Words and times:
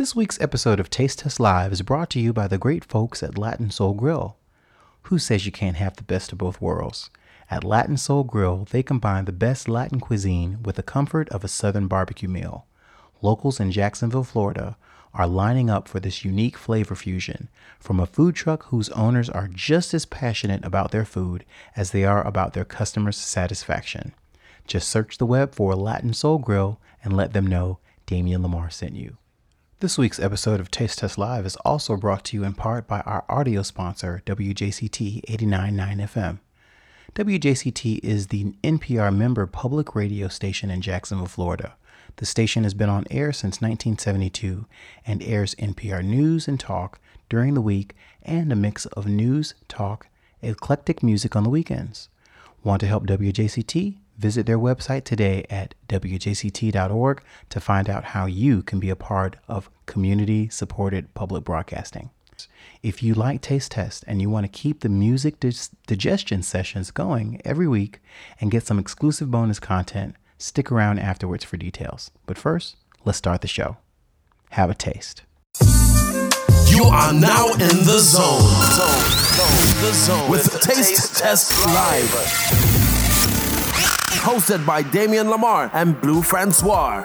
This 0.00 0.16
week's 0.16 0.40
episode 0.40 0.80
of 0.80 0.88
Taste 0.88 1.18
Test 1.18 1.38
Live 1.38 1.72
is 1.72 1.82
brought 1.82 2.08
to 2.08 2.20
you 2.20 2.32
by 2.32 2.48
the 2.48 2.56
great 2.56 2.86
folks 2.86 3.22
at 3.22 3.36
Latin 3.36 3.70
Soul 3.70 3.92
Grill. 3.92 4.38
Who 5.02 5.18
says 5.18 5.44
you 5.44 5.52
can't 5.52 5.76
have 5.76 5.94
the 5.94 6.02
best 6.02 6.32
of 6.32 6.38
both 6.38 6.58
worlds? 6.58 7.10
At 7.50 7.64
Latin 7.64 7.98
Soul 7.98 8.24
Grill, 8.24 8.66
they 8.70 8.82
combine 8.82 9.26
the 9.26 9.30
best 9.30 9.68
Latin 9.68 10.00
cuisine 10.00 10.62
with 10.62 10.76
the 10.76 10.82
comfort 10.82 11.28
of 11.28 11.44
a 11.44 11.48
Southern 11.48 11.86
barbecue 11.86 12.30
meal. 12.30 12.64
Locals 13.20 13.60
in 13.60 13.72
Jacksonville, 13.72 14.24
Florida, 14.24 14.78
are 15.12 15.26
lining 15.26 15.68
up 15.68 15.86
for 15.86 16.00
this 16.00 16.24
unique 16.24 16.56
flavor 16.56 16.94
fusion 16.94 17.50
from 17.78 18.00
a 18.00 18.06
food 18.06 18.34
truck 18.34 18.62
whose 18.68 18.88
owners 18.92 19.28
are 19.28 19.48
just 19.48 19.92
as 19.92 20.06
passionate 20.06 20.64
about 20.64 20.92
their 20.92 21.04
food 21.04 21.44
as 21.76 21.90
they 21.90 22.06
are 22.06 22.26
about 22.26 22.54
their 22.54 22.64
customers' 22.64 23.18
satisfaction. 23.18 24.14
Just 24.66 24.88
search 24.88 25.18
the 25.18 25.26
web 25.26 25.54
for 25.54 25.74
Latin 25.76 26.14
Soul 26.14 26.38
Grill 26.38 26.80
and 27.04 27.14
let 27.14 27.34
them 27.34 27.46
know 27.46 27.80
Damian 28.06 28.42
Lamar 28.42 28.70
sent 28.70 28.96
you. 28.96 29.18
This 29.80 29.96
week's 29.96 30.20
episode 30.20 30.60
of 30.60 30.70
Taste 30.70 30.98
Test 30.98 31.16
Live 31.16 31.46
is 31.46 31.56
also 31.64 31.96
brought 31.96 32.22
to 32.26 32.36
you 32.36 32.44
in 32.44 32.52
part 32.52 32.86
by 32.86 33.00
our 33.00 33.24
audio 33.30 33.62
sponsor, 33.62 34.20
WJCT 34.26 35.24
89.9 35.24 36.06
FM. 36.06 36.38
WJCT 37.14 38.00
is 38.02 38.26
the 38.26 38.52
NPR 38.62 39.16
member 39.16 39.46
public 39.46 39.94
radio 39.94 40.28
station 40.28 40.70
in 40.70 40.82
Jacksonville, 40.82 41.28
Florida. 41.28 41.76
The 42.16 42.26
station 42.26 42.64
has 42.64 42.74
been 42.74 42.90
on 42.90 43.06
air 43.10 43.32
since 43.32 43.62
1972 43.62 44.66
and 45.06 45.22
airs 45.22 45.54
NPR 45.54 46.04
news 46.04 46.46
and 46.46 46.60
talk 46.60 47.00
during 47.30 47.54
the 47.54 47.62
week 47.62 47.94
and 48.22 48.52
a 48.52 48.56
mix 48.56 48.84
of 48.84 49.06
news, 49.06 49.54
talk, 49.66 50.08
eclectic 50.42 51.02
music 51.02 51.34
on 51.34 51.42
the 51.42 51.48
weekends. 51.48 52.10
Want 52.62 52.80
to 52.80 52.86
help 52.86 53.06
WJCT? 53.06 53.96
Visit 54.20 54.44
their 54.44 54.58
website 54.58 55.04
today 55.04 55.46
at 55.48 55.74
wjct.org 55.88 57.22
to 57.48 57.58
find 57.58 57.88
out 57.88 58.04
how 58.04 58.26
you 58.26 58.62
can 58.62 58.78
be 58.78 58.90
a 58.90 58.96
part 58.96 59.36
of 59.48 59.70
community 59.86 60.50
supported 60.50 61.14
public 61.14 61.42
broadcasting. 61.42 62.10
If 62.82 63.02
you 63.02 63.14
like 63.14 63.40
Taste 63.40 63.72
Test 63.72 64.04
and 64.06 64.20
you 64.20 64.28
want 64.28 64.44
to 64.44 64.52
keep 64.52 64.80
the 64.80 64.90
music 64.90 65.40
digestion 65.86 66.42
sessions 66.42 66.90
going 66.90 67.40
every 67.46 67.66
week 67.66 68.00
and 68.42 68.50
get 68.50 68.66
some 68.66 68.78
exclusive 68.78 69.30
bonus 69.30 69.58
content, 69.58 70.16
stick 70.36 70.70
around 70.70 70.98
afterwards 70.98 71.44
for 71.44 71.56
details. 71.56 72.10
But 72.26 72.36
first, 72.36 72.76
let's 73.06 73.16
start 73.16 73.40
the 73.40 73.48
show. 73.48 73.78
Have 74.50 74.68
a 74.68 74.74
taste. 74.74 75.22
You 76.68 76.84
are 76.84 77.14
now 77.14 77.52
in 77.54 77.84
the 77.88 78.00
zone. 78.00 78.42
Zone. 78.42 79.10
zone. 79.32 79.82
The 79.82 79.92
zone. 79.94 80.30
With, 80.30 80.52
With 80.52 80.60
Taste, 80.60 80.90
Taste 80.90 81.16
Test 81.16 81.58
Live 81.64 82.69
hosted 84.12 84.64
by 84.66 84.82
Damian 84.82 85.30
Lamar 85.30 85.70
and 85.72 86.00
Blue 86.00 86.22
Francois. 86.22 87.04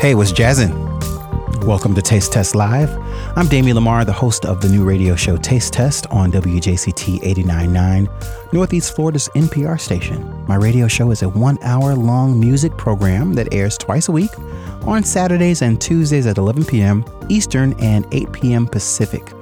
Hey, 0.00 0.14
what's 0.14 0.32
jazzin'? 0.32 0.88
Welcome 1.64 1.94
to 1.96 2.02
Taste 2.02 2.32
Test 2.32 2.54
Live. 2.54 2.88
I'm 3.36 3.46
Damian 3.46 3.74
Lamar, 3.74 4.04
the 4.04 4.12
host 4.12 4.46
of 4.46 4.60
the 4.60 4.68
new 4.68 4.84
radio 4.84 5.14
show 5.16 5.36
Taste 5.36 5.72
Test 5.72 6.06
on 6.06 6.32
WJCT 6.32 7.20
89.9, 7.20 8.52
Northeast 8.52 8.94
Florida's 8.94 9.28
NPR 9.34 9.78
station. 9.78 10.46
My 10.46 10.54
radio 10.54 10.88
show 10.88 11.10
is 11.10 11.22
a 11.22 11.28
one 11.28 11.58
hour 11.62 11.94
long 11.94 12.40
music 12.40 12.76
program 12.76 13.34
that 13.34 13.52
airs 13.52 13.76
twice 13.76 14.08
a 14.08 14.12
week 14.12 14.30
on 14.88 15.04
Saturdays 15.04 15.60
and 15.60 15.78
Tuesdays 15.78 16.26
at 16.26 16.38
11 16.38 16.64
p.m. 16.64 17.04
Eastern 17.28 17.74
and 17.78 18.06
8 18.10 18.32
p.m. 18.32 18.66
Pacific. 18.66 19.32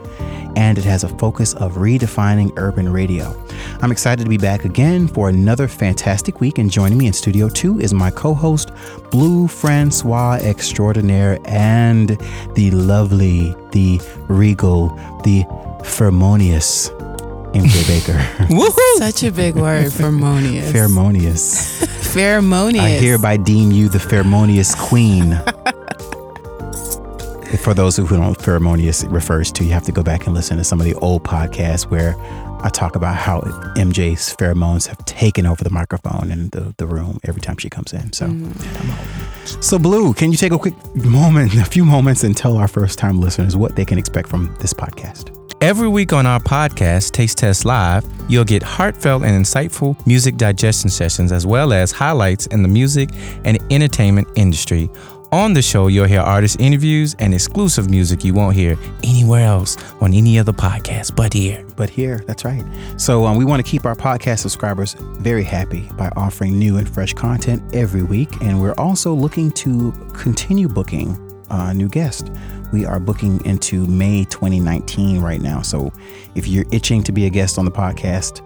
And 0.57 0.77
it 0.77 0.85
has 0.85 1.05
a 1.05 1.09
focus 1.09 1.55
of 1.55 1.75
redefining 1.75 2.53
urban 2.57 2.93
radio. 2.93 3.33
I'm 3.81 3.93
excited 3.93 4.25
to 4.25 4.29
be 4.29 4.39
back 4.39 4.65
again 4.65 5.07
for 5.07 5.29
another 5.29 5.69
fantastic 5.69 6.41
week. 6.41 6.59
And 6.59 6.71
joining 6.71 6.99
me 6.99 7.07
in 7.07 7.13
Studio 7.13 7.49
2 7.49 7.79
is 7.79 7.95
my 7.95 8.11
co 8.11 8.35
host, 8.35 8.73
Blue 9.11 9.47
Francois 9.47 10.39
Extraordinaire, 10.43 11.39
and 11.45 12.19
the 12.55 12.71
lovely, 12.73 13.55
the 13.71 14.01
regal, 14.29 14.89
the 15.23 15.45
pheromonious 15.83 16.91
MJ 17.61 17.87
Baker. 17.87 18.13
Woohoo! 18.55 18.99
Such 18.99 19.23
a 19.23 19.33
big 19.33 19.57
word, 19.57 19.87
pheromonious. 19.87 20.71
pheromonious. 20.71 21.87
pheromonious. 22.15 22.81
I 22.85 22.91
hereby 22.91 23.37
deem 23.37 23.73
you 23.73 23.89
the 23.89 23.99
pheromonious 23.99 24.77
queen. 24.77 25.33
For 27.61 27.75
those 27.75 27.97
who 27.97 28.07
don't 28.07 28.21
know 28.21 28.29
what 28.31 28.39
pheromonious 28.39 29.11
refers 29.11 29.51
to, 29.53 29.65
you 29.65 29.71
have 29.71 29.85
to 29.85 29.93
go 29.93 30.03
back 30.03 30.27
and 30.27 30.35
listen 30.35 30.57
to 30.59 30.65
some 30.65 30.81
of 30.81 30.85
the 30.85 30.95
old 30.95 31.25
podcasts 31.25 31.87
where 31.87 32.17
I 32.61 32.69
talk 32.69 32.97
about 32.97 33.17
how 33.17 33.41
MJ's 33.77 34.35
pheromones 34.35 34.87
have 34.89 35.05
taken 35.05 35.47
over 35.47 35.63
the 35.63 35.71
microphone 35.71 36.31
and 36.31 36.51
the, 36.51 36.75
the 36.79 36.87
room 36.87 37.21
every 37.25 37.41
time 37.41 37.57
she 37.59 37.71
comes 37.71 37.93
in. 37.93 38.13
So, 38.13 38.27
mm. 38.27 39.63
so 39.63 39.79
Blue, 39.79 40.13
can 40.15 40.33
you 40.33 40.37
take 40.37 40.53
a 40.53 40.59
quick 40.59 40.75
moment, 40.97 41.55
a 41.55 41.65
few 41.65 41.85
moments, 41.85 42.25
and 42.25 42.37
tell 42.37 42.57
our 42.57 42.69
first 42.69 42.99
time 42.99 43.21
listeners 43.21 43.57
what 43.57 43.77
they 43.77 43.85
can 43.85 43.99
expect 43.99 44.29
from 44.29 44.55
this 44.61 44.73
podcast? 44.73 45.36
Every 45.63 45.89
week 45.89 46.13
on 46.13 46.27
our 46.27 46.39
podcast, 46.39 47.13
Taste 47.13 47.39
Test 47.39 47.65
Live, 47.65 48.05
you'll 48.29 48.45
get 48.45 48.63
heartfelt 48.63 49.23
and 49.23 49.43
insightful 49.43 49.97
music 50.07 50.37
digestion 50.37 50.91
sessions 50.91 51.33
as 51.33 51.47
well 51.47 51.73
as 51.73 51.91
highlights 51.91 52.45
in 52.49 52.61
the 52.61 52.69
music 52.69 53.09
and 53.47 53.59
entertainment 53.73 54.29
industry. 54.35 54.91
On 55.33 55.55
the 55.55 55.63
show, 55.63 55.87
you'll 55.87 56.05
hear 56.05 56.21
artist 56.21 56.61
interviews 56.61 57.17
and 57.21 57.33
exclusive 57.33 57.89
music 57.89 58.23
you 58.23 58.35
won't 58.35 58.55
hear 58.55 58.77
anywhere 59.03 59.47
else 59.47 59.79
on 60.03 60.13
any 60.13 60.39
other 60.39 60.53
podcast 60.53 61.17
but 61.17 61.33
here. 61.33 61.67
But 61.75 61.89
here, 61.89 62.23
that's 62.27 62.45
right. 62.45 62.65
So 62.99 63.25
um, 63.25 63.39
we 63.39 63.47
want 63.47 63.65
to 63.65 63.69
keep 63.69 63.87
our 63.87 63.97
podcast 63.97 64.41
subscribers 64.41 64.95
very 65.21 65.43
happy 65.43 65.89
by 65.97 66.11
offering 66.17 66.59
new 66.59 66.77
and 66.77 66.87
fresh 66.87 67.15
content 67.15 67.63
every 67.75 68.03
week. 68.03 68.43
And 68.43 68.61
we're 68.61 68.75
also 68.75 69.15
looking 69.15 69.51
to 69.53 69.93
continue 70.13 70.69
booking 70.69 71.19
uh, 71.49 71.73
new 71.73 71.89
guests 71.89 72.31
we 72.73 72.85
are 72.85 73.01
booking 73.01 73.43
into 73.45 73.87
May 73.87 74.25
2019 74.25 75.21
right 75.21 75.41
now. 75.41 75.63
So 75.63 75.93
if 76.35 76.49
you're 76.49 76.67
itching 76.71 77.03
to 77.05 77.13
be 77.13 77.27
a 77.27 77.31
guest 77.31 77.59
on 77.59 77.65
the 77.65 77.71
podcast, 77.71 78.43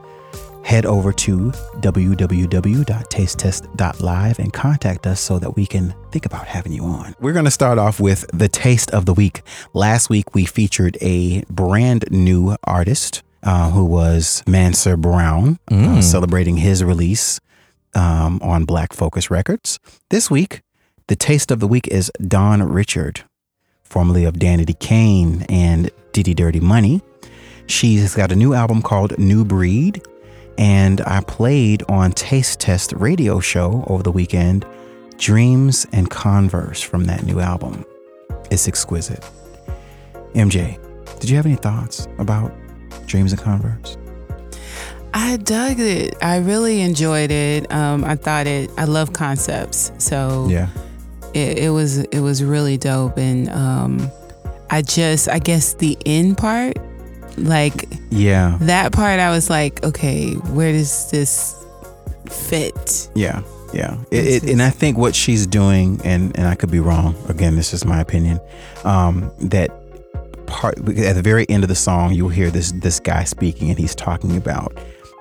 head 0.65 0.87
over 0.87 1.13
to 1.13 1.51
www.tastetest.live 1.81 4.39
and 4.39 4.53
contact 4.53 5.07
us 5.07 5.21
so 5.21 5.39
that 5.39 5.57
we 5.57 5.67
can 5.67 5.95
think 6.13 6.27
about 6.27 6.47
having 6.47 6.73
you 6.73 6.85
on. 6.85 7.15
We're 7.21 7.33
going 7.33 7.47
to 7.47 7.51
start 7.51 7.79
off 7.79 8.01
with 8.01 8.27
the 8.33 8.49
taste 8.49 8.91
of 8.91 9.07
the 9.07 9.15
week. 9.15 9.43
Last 9.73 10.11
week, 10.11 10.35
we 10.35 10.45
featured 10.45 10.99
a 11.01 11.43
brand 11.45 12.05
new 12.11 12.57
artist 12.65 13.23
uh, 13.43 13.71
who 13.71 13.85
was 13.85 14.43
Mansur 14.47 14.97
Brown, 14.97 15.59
uh, 15.71 15.75
mm. 15.75 15.99
uh, 15.99 16.03
celebrating 16.03 16.59
his 16.59 16.85
release 16.85 17.41
um, 17.95 18.39
on 18.43 18.65
Black 18.65 18.93
Focus 18.93 19.31
Records. 19.31 19.79
This 20.11 20.31
week, 20.31 20.63
the 21.07 21.17
taste 21.17 21.51
of 21.51 21.59
the 21.59 21.67
week 21.67 21.89
is 21.89 22.13
Dawn 22.21 22.63
Richard 22.63 23.25
formerly 23.91 24.25
of 24.25 24.35
Danity 24.35 24.79
Kane 24.79 25.45
and 25.49 25.91
Diddy 26.13 26.33
Dirty 26.33 26.61
Money. 26.61 27.03
She's 27.67 28.15
got 28.15 28.33
a 28.33 28.37
new 28.37 28.55
album 28.55 28.83
called 28.83 29.19
New 29.19 29.45
Breed, 29.45 30.03
and 30.57 31.01
I 31.03 31.21
played 31.21 31.83
on 31.89 32.13
Taste 32.13 32.61
Test 32.61 32.93
radio 32.93 33.41
show 33.41 33.85
over 33.89 34.03
the 34.03 34.13
weekend 34.13 34.65
Dreams 35.19 35.87
and 35.93 36.09
Converse 36.09 36.81
from 36.81 37.05
that 37.05 37.25
new 37.25 37.41
album. 37.41 37.85
It's 38.51 38.67
exquisite. 38.67 39.29
MJ, 40.35 40.79
did 41.21 41.29
you 41.29 41.37
have 41.37 41.47
any 41.47 41.57
thoughts 41.57 42.09
about 42.19 42.53
Dreams 43.07 43.33
and 43.33 43.41
Converse? 43.41 43.97
I 45.13 45.37
dug 45.39 45.81
it. 45.81 46.17
I 46.23 46.39
really 46.39 46.81
enjoyed 46.81 47.33
it. 47.33 47.71
Um, 47.73 48.05
I 48.05 48.15
thought 48.15 48.47
it. 48.47 48.71
I 48.77 48.85
love 48.85 49.13
concepts, 49.13 49.91
so 49.99 50.47
yeah 50.49 50.69
it, 51.35 51.59
it 51.59 51.71
was 51.71 51.99
it 51.99 52.21
was 52.21 52.43
really 52.43 52.77
dope, 52.77 53.19
and 53.19 53.49
um, 53.51 54.11
I 54.71 54.83
just 54.83 55.29
I 55.29 55.39
guess 55.39 55.75
the 55.75 55.97
end 56.07 56.39
part, 56.39 56.77
like 57.37 57.87
yeah, 58.11 58.59
that 58.63 58.93
part 58.93 59.21
I 59.21 59.31
was 59.31 59.51
like, 59.51 59.83
okay, 59.85 60.35
where 60.35 60.73
does 60.73 61.11
this 61.11 61.55
fit? 62.27 63.11
Yeah. 63.15 63.43
Yeah, 63.73 63.99
it, 64.11 64.43
it, 64.43 64.51
and 64.51 64.61
I 64.61 64.71
think 64.71 64.99
what 64.99 65.15
she's 65.15 65.47
doing, 65.47 66.01
and 66.03 66.37
and 66.37 66.49
I 66.49 66.57
could 66.57 66.73
be 66.73 66.81
wrong. 66.81 67.15
Again, 67.29 67.55
this 67.55 67.73
is 67.73 67.85
my 67.85 68.01
opinion. 68.01 68.41
Um, 68.83 69.31
that 69.43 69.71
part 70.47 70.77
at 70.79 71.15
the 71.15 71.23
very 71.23 71.49
end 71.49 71.63
of 71.63 71.69
the 71.69 71.77
song, 71.77 72.13
you'll 72.13 72.31
hear 72.31 72.51
this 72.51 72.73
this 72.73 72.99
guy 72.99 73.23
speaking, 73.23 73.71
and 73.71 73.79
he's 73.79 73.95
talking 73.95 74.37
about 74.37 74.77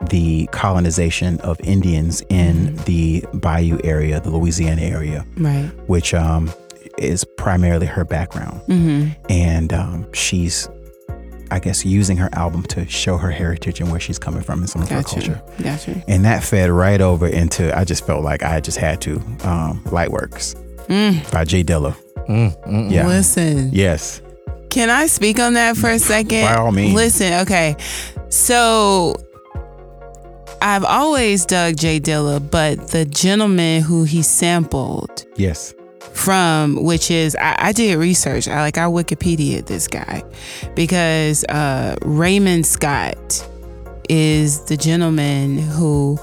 the 0.07 0.48
colonization 0.51 1.40
of 1.42 1.60
Indians 1.62 2.22
in 2.30 2.56
mm-hmm. 2.56 2.84
the 2.86 3.25
Bayou 3.34 3.80
area, 3.84 4.19
the 4.19 4.30
Louisiana 4.30 4.81
area, 4.81 5.25
right? 5.38 5.69
Which 5.88 6.13
um, 6.13 6.51
is 6.98 7.24
primarily 7.38 7.86
her 7.86 8.06
background, 8.06 8.62
mm-hmm. 8.68 9.10
and 9.30 9.74
um, 9.74 10.12
she's, 10.13 10.69
I 11.51 11.60
guess, 11.60 11.86
using 11.86 12.18
her 12.18 12.30
album 12.34 12.63
to 12.63 12.88
show 12.88 13.18
her 13.18 13.31
heritage 13.31 13.81
and 13.81 13.92
where 13.92 14.00
she's 14.00 14.19
coming 14.19 14.42
from 14.42 14.60
and 14.60 14.69
some 14.69 14.81
of 14.81 14.90
gotcha. 14.90 15.16
her 15.16 15.22
culture. 15.36 15.63
Gotcha. 15.63 16.04
And 16.07 16.25
that 16.25 16.44
fed 16.44 16.69
right 16.69 17.02
over 17.02 17.28
into. 17.28 17.78
I 17.78 17.84
just 17.84 18.06
felt 18.06 18.24
like 18.24 18.44
I 18.44 18.60
just 18.62 18.78
had 18.78 19.02
to. 19.02 19.18
Um, 19.44 19.84
Lightworks 19.86 20.56
mm. 20.88 21.31
by 21.31 21.44
J 21.44 21.63
Dilla. 21.63 21.95
Mm, 22.28 22.92
yeah. 22.92 23.07
Listen. 23.07 23.72
Yes. 23.74 24.22
Can 24.69 24.92
I 24.92 25.07
speak 25.07 25.40
on 25.40 25.56
that 25.56 25.75
for 25.78 25.90
a 25.90 25.98
second? 25.98 26.45
By 26.45 26.56
all 26.56 26.72
means. 26.72 26.94
Listen. 26.94 27.34
Okay. 27.42 27.75
So 28.30 29.16
I've 30.61 30.83
always 30.83 31.45
dug 31.45 31.77
J 31.77 32.00
Dilla, 32.00 32.39
but 32.51 32.89
the 32.89 33.06
gentleman 33.06 33.81
who 33.81 34.03
he 34.03 34.21
sampled 34.21 35.25
Yes. 35.38 35.73
from, 36.13 36.83
which 36.83 37.09
is 37.11 37.35
I, 37.38 37.56
I 37.59 37.71
did 37.71 37.97
research. 37.97 38.47
I 38.47 38.61
like 38.61 38.77
I 38.77 38.85
Wikipedia 38.85 39.65
this 39.65 39.88
guy 39.88 40.23
because 40.75 41.44
uh, 41.45 41.95
Raymond 42.03 42.65
Scott 42.65 43.47
is 44.09 44.65
the 44.65 44.75
gentleman 44.75 45.57
who 45.59 46.19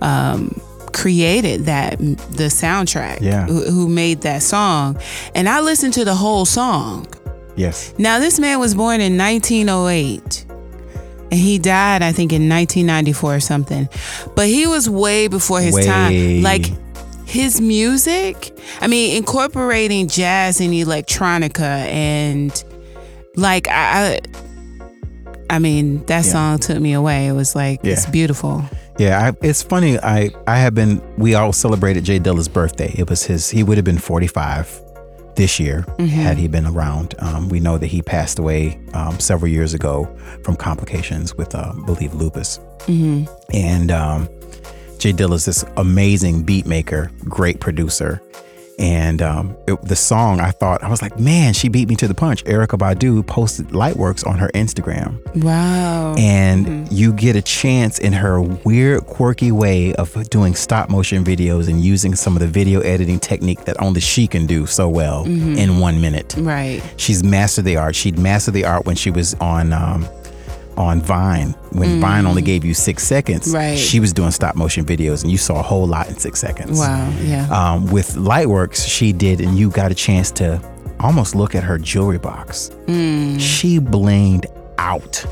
um, 0.00 0.60
created 0.92 1.66
that 1.66 1.98
the 1.98 2.48
soundtrack. 2.48 3.20
Yeah. 3.20 3.46
Who, 3.46 3.64
who 3.70 3.88
made 3.88 4.22
that 4.22 4.42
song, 4.42 4.98
and 5.34 5.48
I 5.48 5.60
listened 5.60 5.94
to 5.94 6.04
the 6.04 6.14
whole 6.14 6.44
song. 6.46 7.06
Yes. 7.56 7.94
Now 7.98 8.18
this 8.18 8.38
man 8.40 8.58
was 8.60 8.74
born 8.74 9.00
in 9.00 9.16
1908. 9.18 10.46
And 11.30 11.40
he 11.40 11.58
died, 11.58 12.02
I 12.02 12.12
think, 12.12 12.32
in 12.32 12.48
1994 12.48 13.34
or 13.36 13.40
something. 13.40 13.88
But 14.36 14.46
he 14.48 14.66
was 14.66 14.88
way 14.88 15.26
before 15.28 15.60
his 15.60 15.74
Way. 15.74 15.84
time. 15.86 16.42
Like 16.42 16.70
his 17.26 17.60
music, 17.60 18.56
I 18.80 18.86
mean, 18.86 19.16
incorporating 19.16 20.08
jazz 20.08 20.60
and 20.60 20.72
electronica 20.72 21.60
and 21.60 22.64
like 23.36 23.66
I, 23.68 24.16
I, 24.16 24.20
I 25.50 25.58
mean, 25.58 26.04
that 26.06 26.24
Yeah. 26.24 26.32
song 26.32 26.58
took 26.58 26.78
me 26.80 26.92
away. 26.92 27.26
It 27.26 27.32
was 27.32 27.56
like 27.56 27.80
it's 27.82 28.06
beautiful. 28.06 28.62
Yeah, 28.98 29.30
I, 29.32 29.46
it's 29.46 29.62
funny. 29.62 29.98
I 29.98 30.30
I 30.46 30.58
have 30.58 30.74
been. 30.74 31.02
We 31.18 31.34
all 31.34 31.52
celebrated 31.52 32.04
J 32.04 32.20
Dilla's 32.20 32.46
birthday. 32.48 32.94
It 32.96 33.10
was 33.10 33.24
his. 33.24 33.50
He 33.50 33.64
would 33.64 33.76
have 33.76 33.84
been 33.84 33.98
45 33.98 34.80
this 35.36 35.58
year 35.58 35.84
had 35.98 36.36
he 36.38 36.48
been 36.48 36.66
around. 36.66 37.14
Um, 37.18 37.48
we 37.48 37.60
know 37.60 37.78
that 37.78 37.86
he 37.88 38.02
passed 38.02 38.38
away 38.38 38.80
um, 38.94 39.18
several 39.18 39.50
years 39.50 39.74
ago 39.74 40.04
from 40.42 40.56
complications 40.56 41.34
with, 41.34 41.54
uh, 41.54 41.72
I 41.76 41.84
believe, 41.86 42.14
lupus. 42.14 42.58
And 43.52 43.90
um, 43.90 44.28
J 44.98 45.12
Dilla's 45.12 45.44
this 45.44 45.64
amazing 45.76 46.42
beat 46.44 46.66
maker, 46.66 47.10
great 47.24 47.60
producer. 47.60 48.20
And 48.78 49.22
um, 49.22 49.56
it, 49.68 49.80
the 49.82 49.94
song, 49.94 50.40
I 50.40 50.50
thought, 50.50 50.82
I 50.82 50.88
was 50.90 51.00
like, 51.00 51.18
man, 51.18 51.52
she 51.54 51.68
beat 51.68 51.88
me 51.88 51.94
to 51.96 52.08
the 52.08 52.14
punch. 52.14 52.44
Erykah 52.44 52.78
Badu 52.78 53.24
posted 53.24 53.68
Lightworks 53.68 54.26
on 54.26 54.38
her 54.38 54.48
Instagram 54.54 55.20
Wow. 55.44 56.14
and 56.18 56.90
you 56.92 57.12
get 57.12 57.36
a 57.36 57.42
chance 57.42 57.98
in 58.00 58.12
her 58.12 58.42
weird, 58.42 59.06
quirky 59.06 59.52
way 59.52 59.94
of 59.94 60.28
doing 60.28 60.54
stop 60.56 60.90
motion 60.90 61.24
videos 61.24 61.68
and 61.68 61.82
using 61.84 62.14
some 62.16 62.34
of 62.34 62.40
the 62.40 62.48
video 62.48 62.80
editing 62.80 63.20
technique 63.20 63.64
that 63.64 63.80
only 63.80 64.00
she 64.00 64.26
can 64.26 64.44
do 64.46 64.66
so 64.66 64.88
well 64.88 65.24
in 65.24 65.78
one 65.78 66.00
minute. 66.00 66.34
right. 66.38 66.82
She's 66.96 67.22
mastered 67.22 67.64
the 67.66 67.76
art. 67.76 67.94
She'd 67.94 68.18
mastered 68.18 68.54
the 68.54 68.64
art 68.64 68.86
when 68.86 68.96
she 68.96 69.10
was 69.10 69.34
on 69.34 69.72
um, 69.72 70.08
on 70.76 71.00
Vine. 71.00 71.54
When 71.72 72.00
Vine 72.00 72.26
only 72.26 72.42
gave 72.42 72.64
you 72.64 72.74
six 72.74 73.02
seconds, 73.04 73.52
Right. 73.52 73.78
she 73.78 74.00
was 74.00 74.12
doing 74.12 74.30
stop 74.30 74.54
motion 74.56 74.84
videos, 74.84 75.22
and 75.22 75.30
you 75.32 75.38
saw 75.38 75.58
a 75.58 75.62
whole 75.62 75.86
lot 75.86 76.08
in 76.08 76.16
six 76.18 76.40
seconds. 76.40 76.78
Wow. 76.78 77.12
Yeah. 77.22 77.46
Um, 77.50 77.86
with 77.86 78.14
Lightworks, 78.14 78.86
she 78.88 79.12
did, 79.12 79.40
and 79.40 79.58
you 79.58 79.70
got 79.70 79.90
a 79.90 79.94
chance 79.94 80.30
to 80.32 80.60
almost 81.00 81.34
look 81.34 81.54
at 81.54 81.62
her 81.64 81.78
jewelry 81.78 82.18
box. 82.18 82.70
She 82.86 83.78
blinged 83.80 84.46
out, 84.78 85.24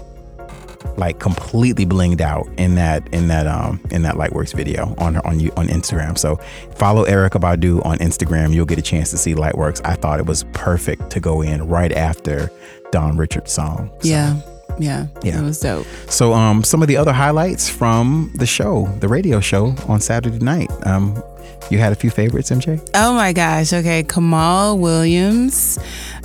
like 0.97 1.19
completely 1.19 1.87
blinged 1.87 2.21
out 2.21 2.47
in 2.59 2.75
that 2.75 3.07
in 3.15 3.29
that 3.29 3.47
um 3.47 3.81
in 3.91 4.03
that 4.03 4.17
Lightworks 4.17 4.53
video 4.55 4.95
on 4.99 5.15
her 5.15 5.27
on 5.27 5.41
you 5.41 5.51
on 5.57 5.69
Instagram. 5.69 6.19
So 6.19 6.37
follow 6.77 7.05
Erykah 7.07 7.41
Badu 7.41 7.85
on 7.87 7.99
Instagram. 7.99 8.53
You'll 8.53 8.67
get 8.67 8.79
a 8.79 8.83
chance 8.83 9.11
to 9.13 9.17
see 9.17 9.35
Lightworks. 9.35 9.81
I 9.85 9.95
thought 9.95 10.19
it 10.21 10.27
was 10.27 10.45
perfect 10.53 11.11
to 11.11 11.21
go 11.21 11.41
in 11.43 11.67
right 11.69 11.93
after 11.93 12.51
Dawn 12.91 13.17
Richard's 13.17 13.53
song. 13.53 13.91
So- 14.01 14.09
yeah. 14.09 14.37
Yeah. 14.79 15.07
Yeah. 15.23 15.41
It 15.41 15.43
was 15.43 15.61
dope. 15.61 15.87
so 16.09 16.33
um, 16.33 16.65
some 16.65 16.83
of 16.83 16.89
the 16.89 16.97
other 16.97 17.13
highlights 17.13 17.69
from 17.69 18.33
the 18.37 18.47
show, 18.47 18.87
the 19.01 19.09
radio 19.09 19.41
show 19.41 19.75
on 19.89 20.01
Saturday 20.01 20.39
night. 20.39 20.71
Um, 20.87 21.23
you 21.71 21.79
had 21.79 21.93
a 21.93 21.97
few 21.97 22.11
favorites, 22.11 22.51
MJ. 22.51 22.87
Oh 22.95 23.15
my 23.15 23.33
gosh. 23.33 23.73
Okay. 23.73 24.03
Kamaal 24.03 24.79
Williams, 24.79 25.79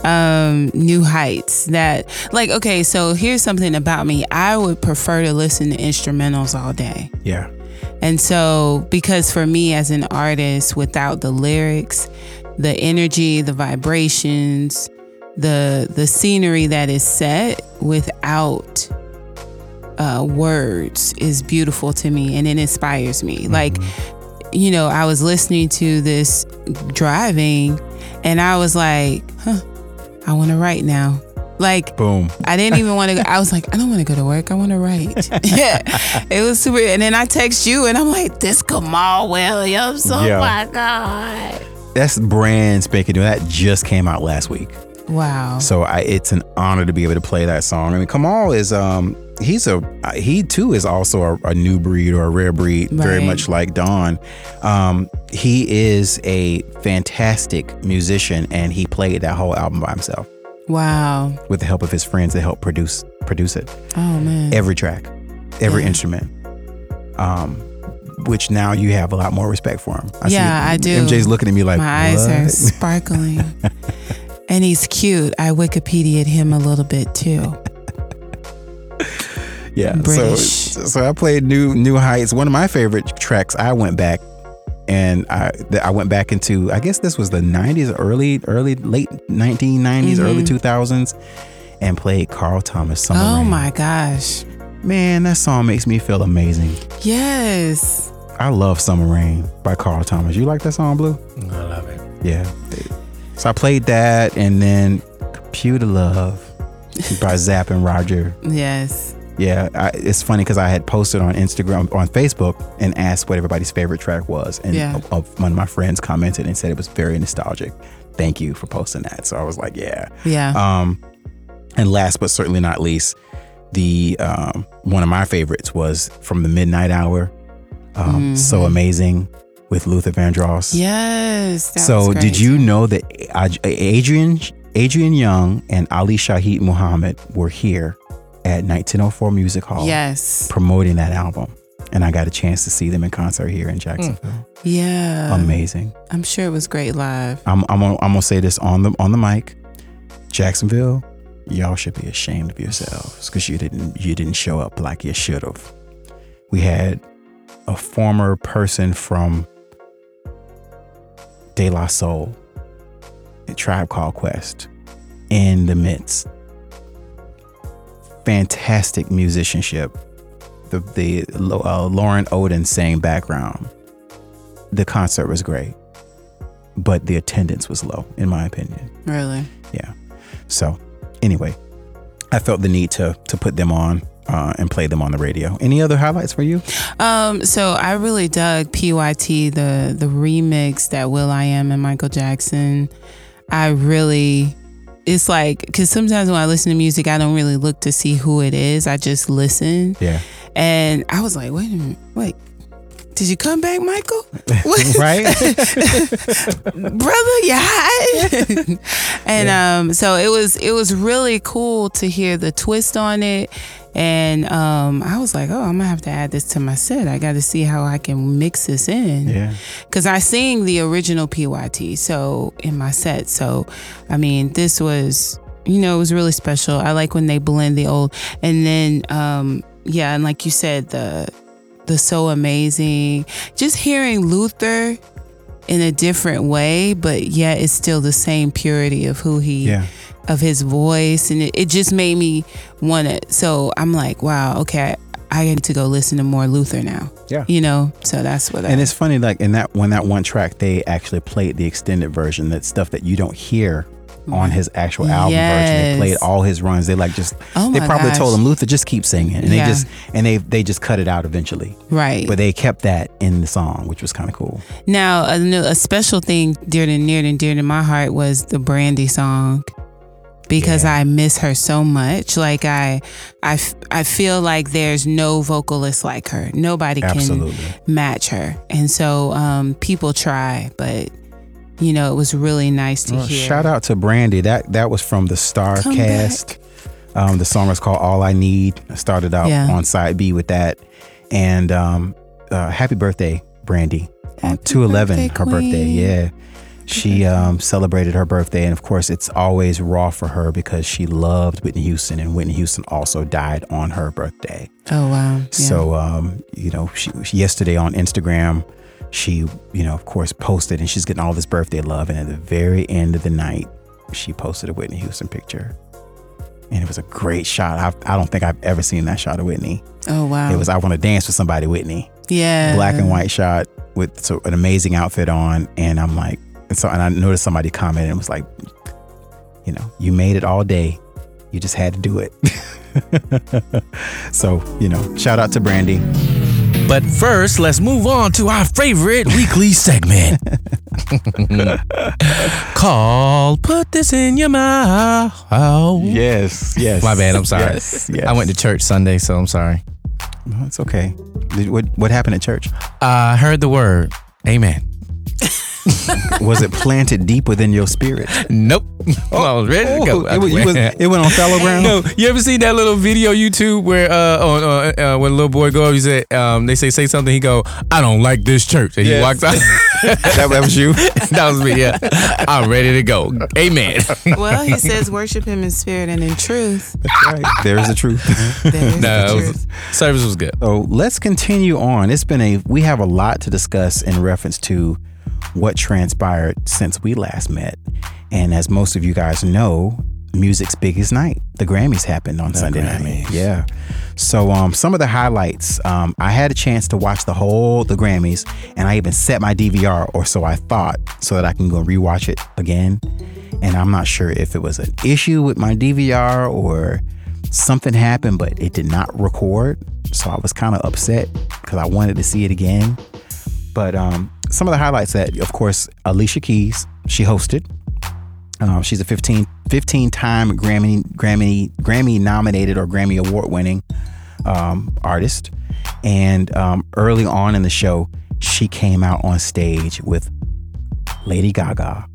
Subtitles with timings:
[0.03, 1.65] um, New Heights.
[1.67, 4.25] That, like, okay, so here's something about me.
[4.31, 7.09] I would prefer to listen to instrumentals all day.
[7.23, 7.49] Yeah,
[8.01, 12.09] And so, because for me as an artist, without the lyrics,
[12.57, 14.89] the energy, the vibrations,
[15.37, 18.89] the the scenery that is set without
[19.97, 23.47] uh, words is beautiful to me, and it inspires me.
[23.47, 23.77] Like,
[24.51, 26.45] you know, I was listening to this
[26.93, 27.79] driving,
[28.23, 29.61] and I was like, "Huh,
[30.25, 31.21] I want to write now."
[31.59, 32.29] Like, boom.
[32.45, 33.27] I didn't even want to.
[33.27, 34.51] I was like, I don't want to go to work.
[34.51, 35.27] I want to write.
[35.43, 35.81] Yeah.
[36.29, 36.77] It was super.
[36.79, 40.05] And then I text you and I'm like, this Kamaal Williams.
[40.11, 40.37] Oh Yeah.
[40.39, 41.65] my God.
[41.95, 43.21] That's brand spanking new.
[43.21, 44.69] That just came out last week.
[45.09, 45.59] Wow.
[45.59, 47.93] So I, it's an honor to be able to play that song.
[47.93, 49.81] I mean, Kamaal is um he's a
[50.15, 53.73] he too is also a, a new breed or a rare breed, very much like
[53.73, 54.19] Don.
[54.63, 60.27] Um, he is a fantastic musician, and he played that whole album by himself
[60.67, 61.33] Wow.
[61.49, 63.73] with the help of his friends that helped produce produce it.
[63.95, 64.53] Oh, man.
[64.53, 65.05] Every track,
[65.61, 65.87] every Yeah.
[65.89, 66.29] instrument.
[67.17, 67.55] Um,
[68.25, 70.09] which now you have a lot more respect for him.
[70.21, 71.05] I see Yeah, I do.
[71.05, 73.41] MJ's looking at me like My eyes are "What?" sparkling.
[74.49, 75.33] And he's cute.
[75.39, 77.53] I Wikipedia'd him a little bit too.
[79.75, 79.93] Yeah.
[79.95, 80.39] British.
[80.39, 82.33] So so I played New New Heights.
[82.33, 83.55] One of my favorite tracks.
[83.57, 84.19] I went back
[84.87, 88.73] and I th- I went back into I guess this was the 90s, early early
[88.73, 91.13] late 1990s, early 2000s,
[91.79, 93.35] and played Carl Thomas Summer Mm-hmm.
[93.35, 93.49] Oh Rain.
[93.51, 94.45] my gosh.
[94.83, 96.71] Man, that song makes me feel amazing.
[97.01, 98.11] Yes.
[98.39, 100.35] I love Summer Rain by Carl Thomas.
[100.35, 101.19] You like that song, Blue?
[101.51, 102.01] I love it.
[102.25, 102.51] Yeah.
[103.37, 105.01] So I played that and then
[105.33, 106.43] Computer Love
[107.21, 108.35] by Zapp and Roger.
[108.43, 109.15] Yes.
[109.37, 113.37] Yeah, I, it's funny because I had posted on Instagram, on Facebook, and asked what
[113.37, 114.95] everybody's favorite track was, and Yeah.
[114.95, 117.71] of- of- one of my friends commented and said it was very nostalgic.
[118.13, 119.27] Thank you for posting that.
[119.27, 120.09] So I was like, yeah.
[120.25, 120.53] Yeah.
[120.55, 120.99] Um,
[121.75, 123.15] and last but certainly not least,
[123.73, 127.31] the um, one of my favorites was from the Midnight Hour.
[127.93, 129.27] Um, So amazing
[129.69, 130.73] with Luther Vandross.
[130.77, 131.83] yes.
[131.85, 132.21] So great.
[132.21, 133.03] did you know that
[133.65, 134.39] Adrian
[134.75, 137.97] Adrian Younge and Ali Shaheed Muhammad were here
[138.45, 140.47] at 1904 Music Hall Yes.
[140.49, 141.51] promoting that album?
[141.93, 144.29] And I got a chance to see them in concert here in Jacksonville.
[144.29, 144.45] Mm.
[144.63, 145.33] Yeah.
[145.35, 145.93] Amazing.
[146.11, 147.41] I'm sure it was great live.
[147.45, 149.55] I'm I'm gonna, I'm gonna say this on the on the mic.
[150.31, 151.03] Jacksonville,
[151.47, 155.13] y'all should be ashamed of yourselves because you didn't you didn't show up like you
[155.13, 155.73] should have.
[156.51, 156.99] We had
[157.67, 159.47] a former person from
[161.57, 162.37] De La Soul,
[163.47, 164.67] a tribe called Quest,
[165.31, 166.27] in the midst.
[168.25, 169.97] Fantastic musicianship,
[170.69, 173.67] the the uh, Loren Oden sang background,
[174.71, 175.73] the concert was great,
[176.77, 178.91] but the attendance was low, in my opinion.
[179.05, 179.43] Really?
[179.73, 179.93] Yeah.
[180.49, 180.77] So,
[181.23, 181.55] anyway,
[182.31, 185.17] I felt the need to to put them on uh, and play them on the
[185.17, 185.57] radio.
[185.59, 186.61] Any other highlights for you?
[186.99, 192.09] Um, so I really dug PYT, the the remix that Will I Am and Michael
[192.09, 192.89] Jackson.
[193.49, 194.55] I really
[195.05, 198.15] it's like because sometimes when I listen to music, I don't really look to see
[198.15, 198.87] who it is.
[198.87, 199.95] I just listen.
[199.99, 200.19] Yeah.
[200.55, 202.35] And I was like, wait a minute, wait.
[203.17, 204.27] Did you come back, Michael?
[204.99, 205.23] right,
[206.75, 207.89] brother, yeah.
[209.25, 209.79] and yeah.
[209.79, 213.49] um, so it was it was really cool to hear the twist on it,
[213.95, 217.07] and um, I was like, oh, I'm gonna have to add this to my set.
[217.07, 219.29] I got to see how I can mix this in.
[219.29, 219.55] Yeah.
[219.85, 223.29] Because I sing the original PYT so in my set.
[223.29, 223.65] So,
[224.11, 226.77] I mean, this was, you know, it was really special.
[226.77, 230.89] I like when they blend the old, and then, um, yeah, and like you said,
[230.89, 231.33] the
[231.87, 233.25] the so amazing.
[233.55, 234.97] Just hearing Luther
[235.67, 239.67] in a different way, but yet it's still the same purity of who he.
[239.67, 239.85] Yeah
[240.27, 242.43] of his voice and it, it just made me
[242.81, 243.31] want it.
[243.31, 244.93] so i'm like wow okay
[245.29, 247.11] I need to go listen to more Luther now.
[247.27, 247.43] Yeah.
[247.47, 250.23] You know, so that's what And I, it's funny, like in that when that one
[250.23, 253.85] track they actually played the extended version, that stuff that you don't hear
[254.31, 255.69] on his actual album yes.
[255.69, 255.99] version.
[255.99, 256.87] They played all his runs.
[256.87, 258.17] They like just oh they probably gosh.
[258.17, 259.35] told him Luther just keep singing.
[259.35, 259.65] And Yeah.
[259.65, 261.75] they just and they they just cut it out eventually.
[261.89, 262.27] right.
[262.27, 264.61] But they kept that in the song, which was kind of cool.
[264.85, 265.39] now, a,
[265.71, 269.63] a special thing dear to near and dear to my heart was the Brandy song.
[270.49, 270.95] Because Yeah.
[270.95, 273.01] I miss her so much, like I,
[273.43, 273.59] I,
[273.91, 276.49] I feel like there's no vocalist like her.
[276.53, 277.51] Nobody Absolutely.
[277.53, 281.09] can match her, and so um, people try, but
[281.79, 283.47] you know it was really nice to Well, hear.
[283.47, 284.41] shout out to Brandy.
[284.41, 286.59] That that was from the Star Come Cast.
[287.15, 289.69] Um, the song was called "All I Need." I started out Yeah.
[289.71, 290.77] on side B with that,
[291.31, 292.15] and um,
[292.51, 294.09] uh, happy birthday, Brandy!
[294.43, 295.85] On Happy two eleven, her birthday.
[295.85, 296.29] Yeah,
[296.85, 301.05] she um, celebrated her birthday, and of course, it's always raw for her because she
[301.07, 304.69] loved Whitney Houston, and Whitney Houston also died on her birthday.
[304.91, 305.37] Oh wow!
[305.37, 305.43] Yeah.
[305.51, 308.63] So, um, you know, she, she- yesterday on Instagram,
[309.11, 312.09] she, you know, of course, posted and she's getting all this birthday love.
[312.09, 313.67] And at the very end of the night,
[314.13, 315.75] she posted a Whitney Houston picture.
[316.71, 317.79] And it was a great shot.
[317.79, 319.81] I, I don't think I've ever seen that shot of Whitney.
[320.09, 320.51] oh wow!
[320.51, 322.11] It was, I want to dance with somebody, Whitney.
[322.27, 325.69] yeah, Black and white shot with so, an amazing outfit on.
[325.77, 328.43] And I'm like, and so, and I noticed somebody commented and was like,
[329.65, 330.99] you know, you made it all day.
[331.51, 332.33] You just had to do it.
[334.33, 336.01] so, you know, shout out to Brandy.
[336.87, 340.39] But first, let's move on to our favorite weekly segment.
[342.75, 345.45] Call Put This in Your Mouth.
[346.03, 347.03] Yes, yes.
[347.03, 347.63] My bad, I'm sorry.
[347.73, 348.25] Yes, yes.
[348.25, 349.83] I went to church Sunday, so I'm sorry.
[350.45, 351.13] No, it's okay.
[351.49, 352.69] Did- What what happened at church?
[353.01, 354.13] I heard the word.
[354.47, 354.87] Amen.
[356.41, 358.27] Was it planted deep within your spirit?
[358.49, 358.83] Nope.
[359.31, 360.27] Oh, I was ready to go.
[360.27, 361.83] Oh, it, was, was- it went on fallow ground.
[361.83, 365.35] No, you ever seen that little video YouTube where uh on uh, uh when a
[365.35, 368.43] little boy go, he said um they say say something, he go, I don't like
[368.43, 369.23] this church, and he Yes.
[369.23, 369.53] walks out.
[370.03, 370.91] that, that was you.
[370.93, 371.79] that was me.
[371.79, 371.97] Yeah,
[372.47, 373.31] I'm ready to go.
[373.57, 374.01] Amen.
[374.37, 376.95] well, he says worship him in spirit and in truth.
[377.01, 377.45] That's right.
[377.63, 378.23] There's the truth.
[378.63, 379.95] There's no, the it was- truth.
[379.95, 380.51] service was good.
[380.61, 382.09] So let's continue on.
[382.11, 384.97] It's been a we have a lot to discuss in reference to
[385.53, 387.77] what transpired since we last met.
[388.31, 390.03] And as most of you guys know,
[390.33, 391.41] music's biggest night.
[391.57, 393.29] The Grammys happened on Sunday night.
[393.31, 393.65] Yeah.
[394.15, 397.83] So um some of the highlights, um, I had a chance to watch the whole
[397.83, 401.53] the Grammys and I even set my DVR or so I thought so that I
[401.53, 402.99] can go rewatch it again.
[403.61, 407.01] And I'm not sure if it was an issue with my DVR or
[407.51, 409.83] something happened, but it did not record.
[410.11, 411.27] So I was kind of upset
[411.61, 412.97] because I wanted to see it again.
[413.73, 417.65] But um, some of the highlights that, of course, Alicia Keys, she hosted.
[418.59, 423.83] Um, she's a 15, 15 time Grammy, Grammy, Grammy nominated or Grammy award winning
[424.45, 425.51] um, artist.
[426.03, 430.29] And um, early on in the show, she came out on stage with
[431.25, 432.07] Lady Gaga,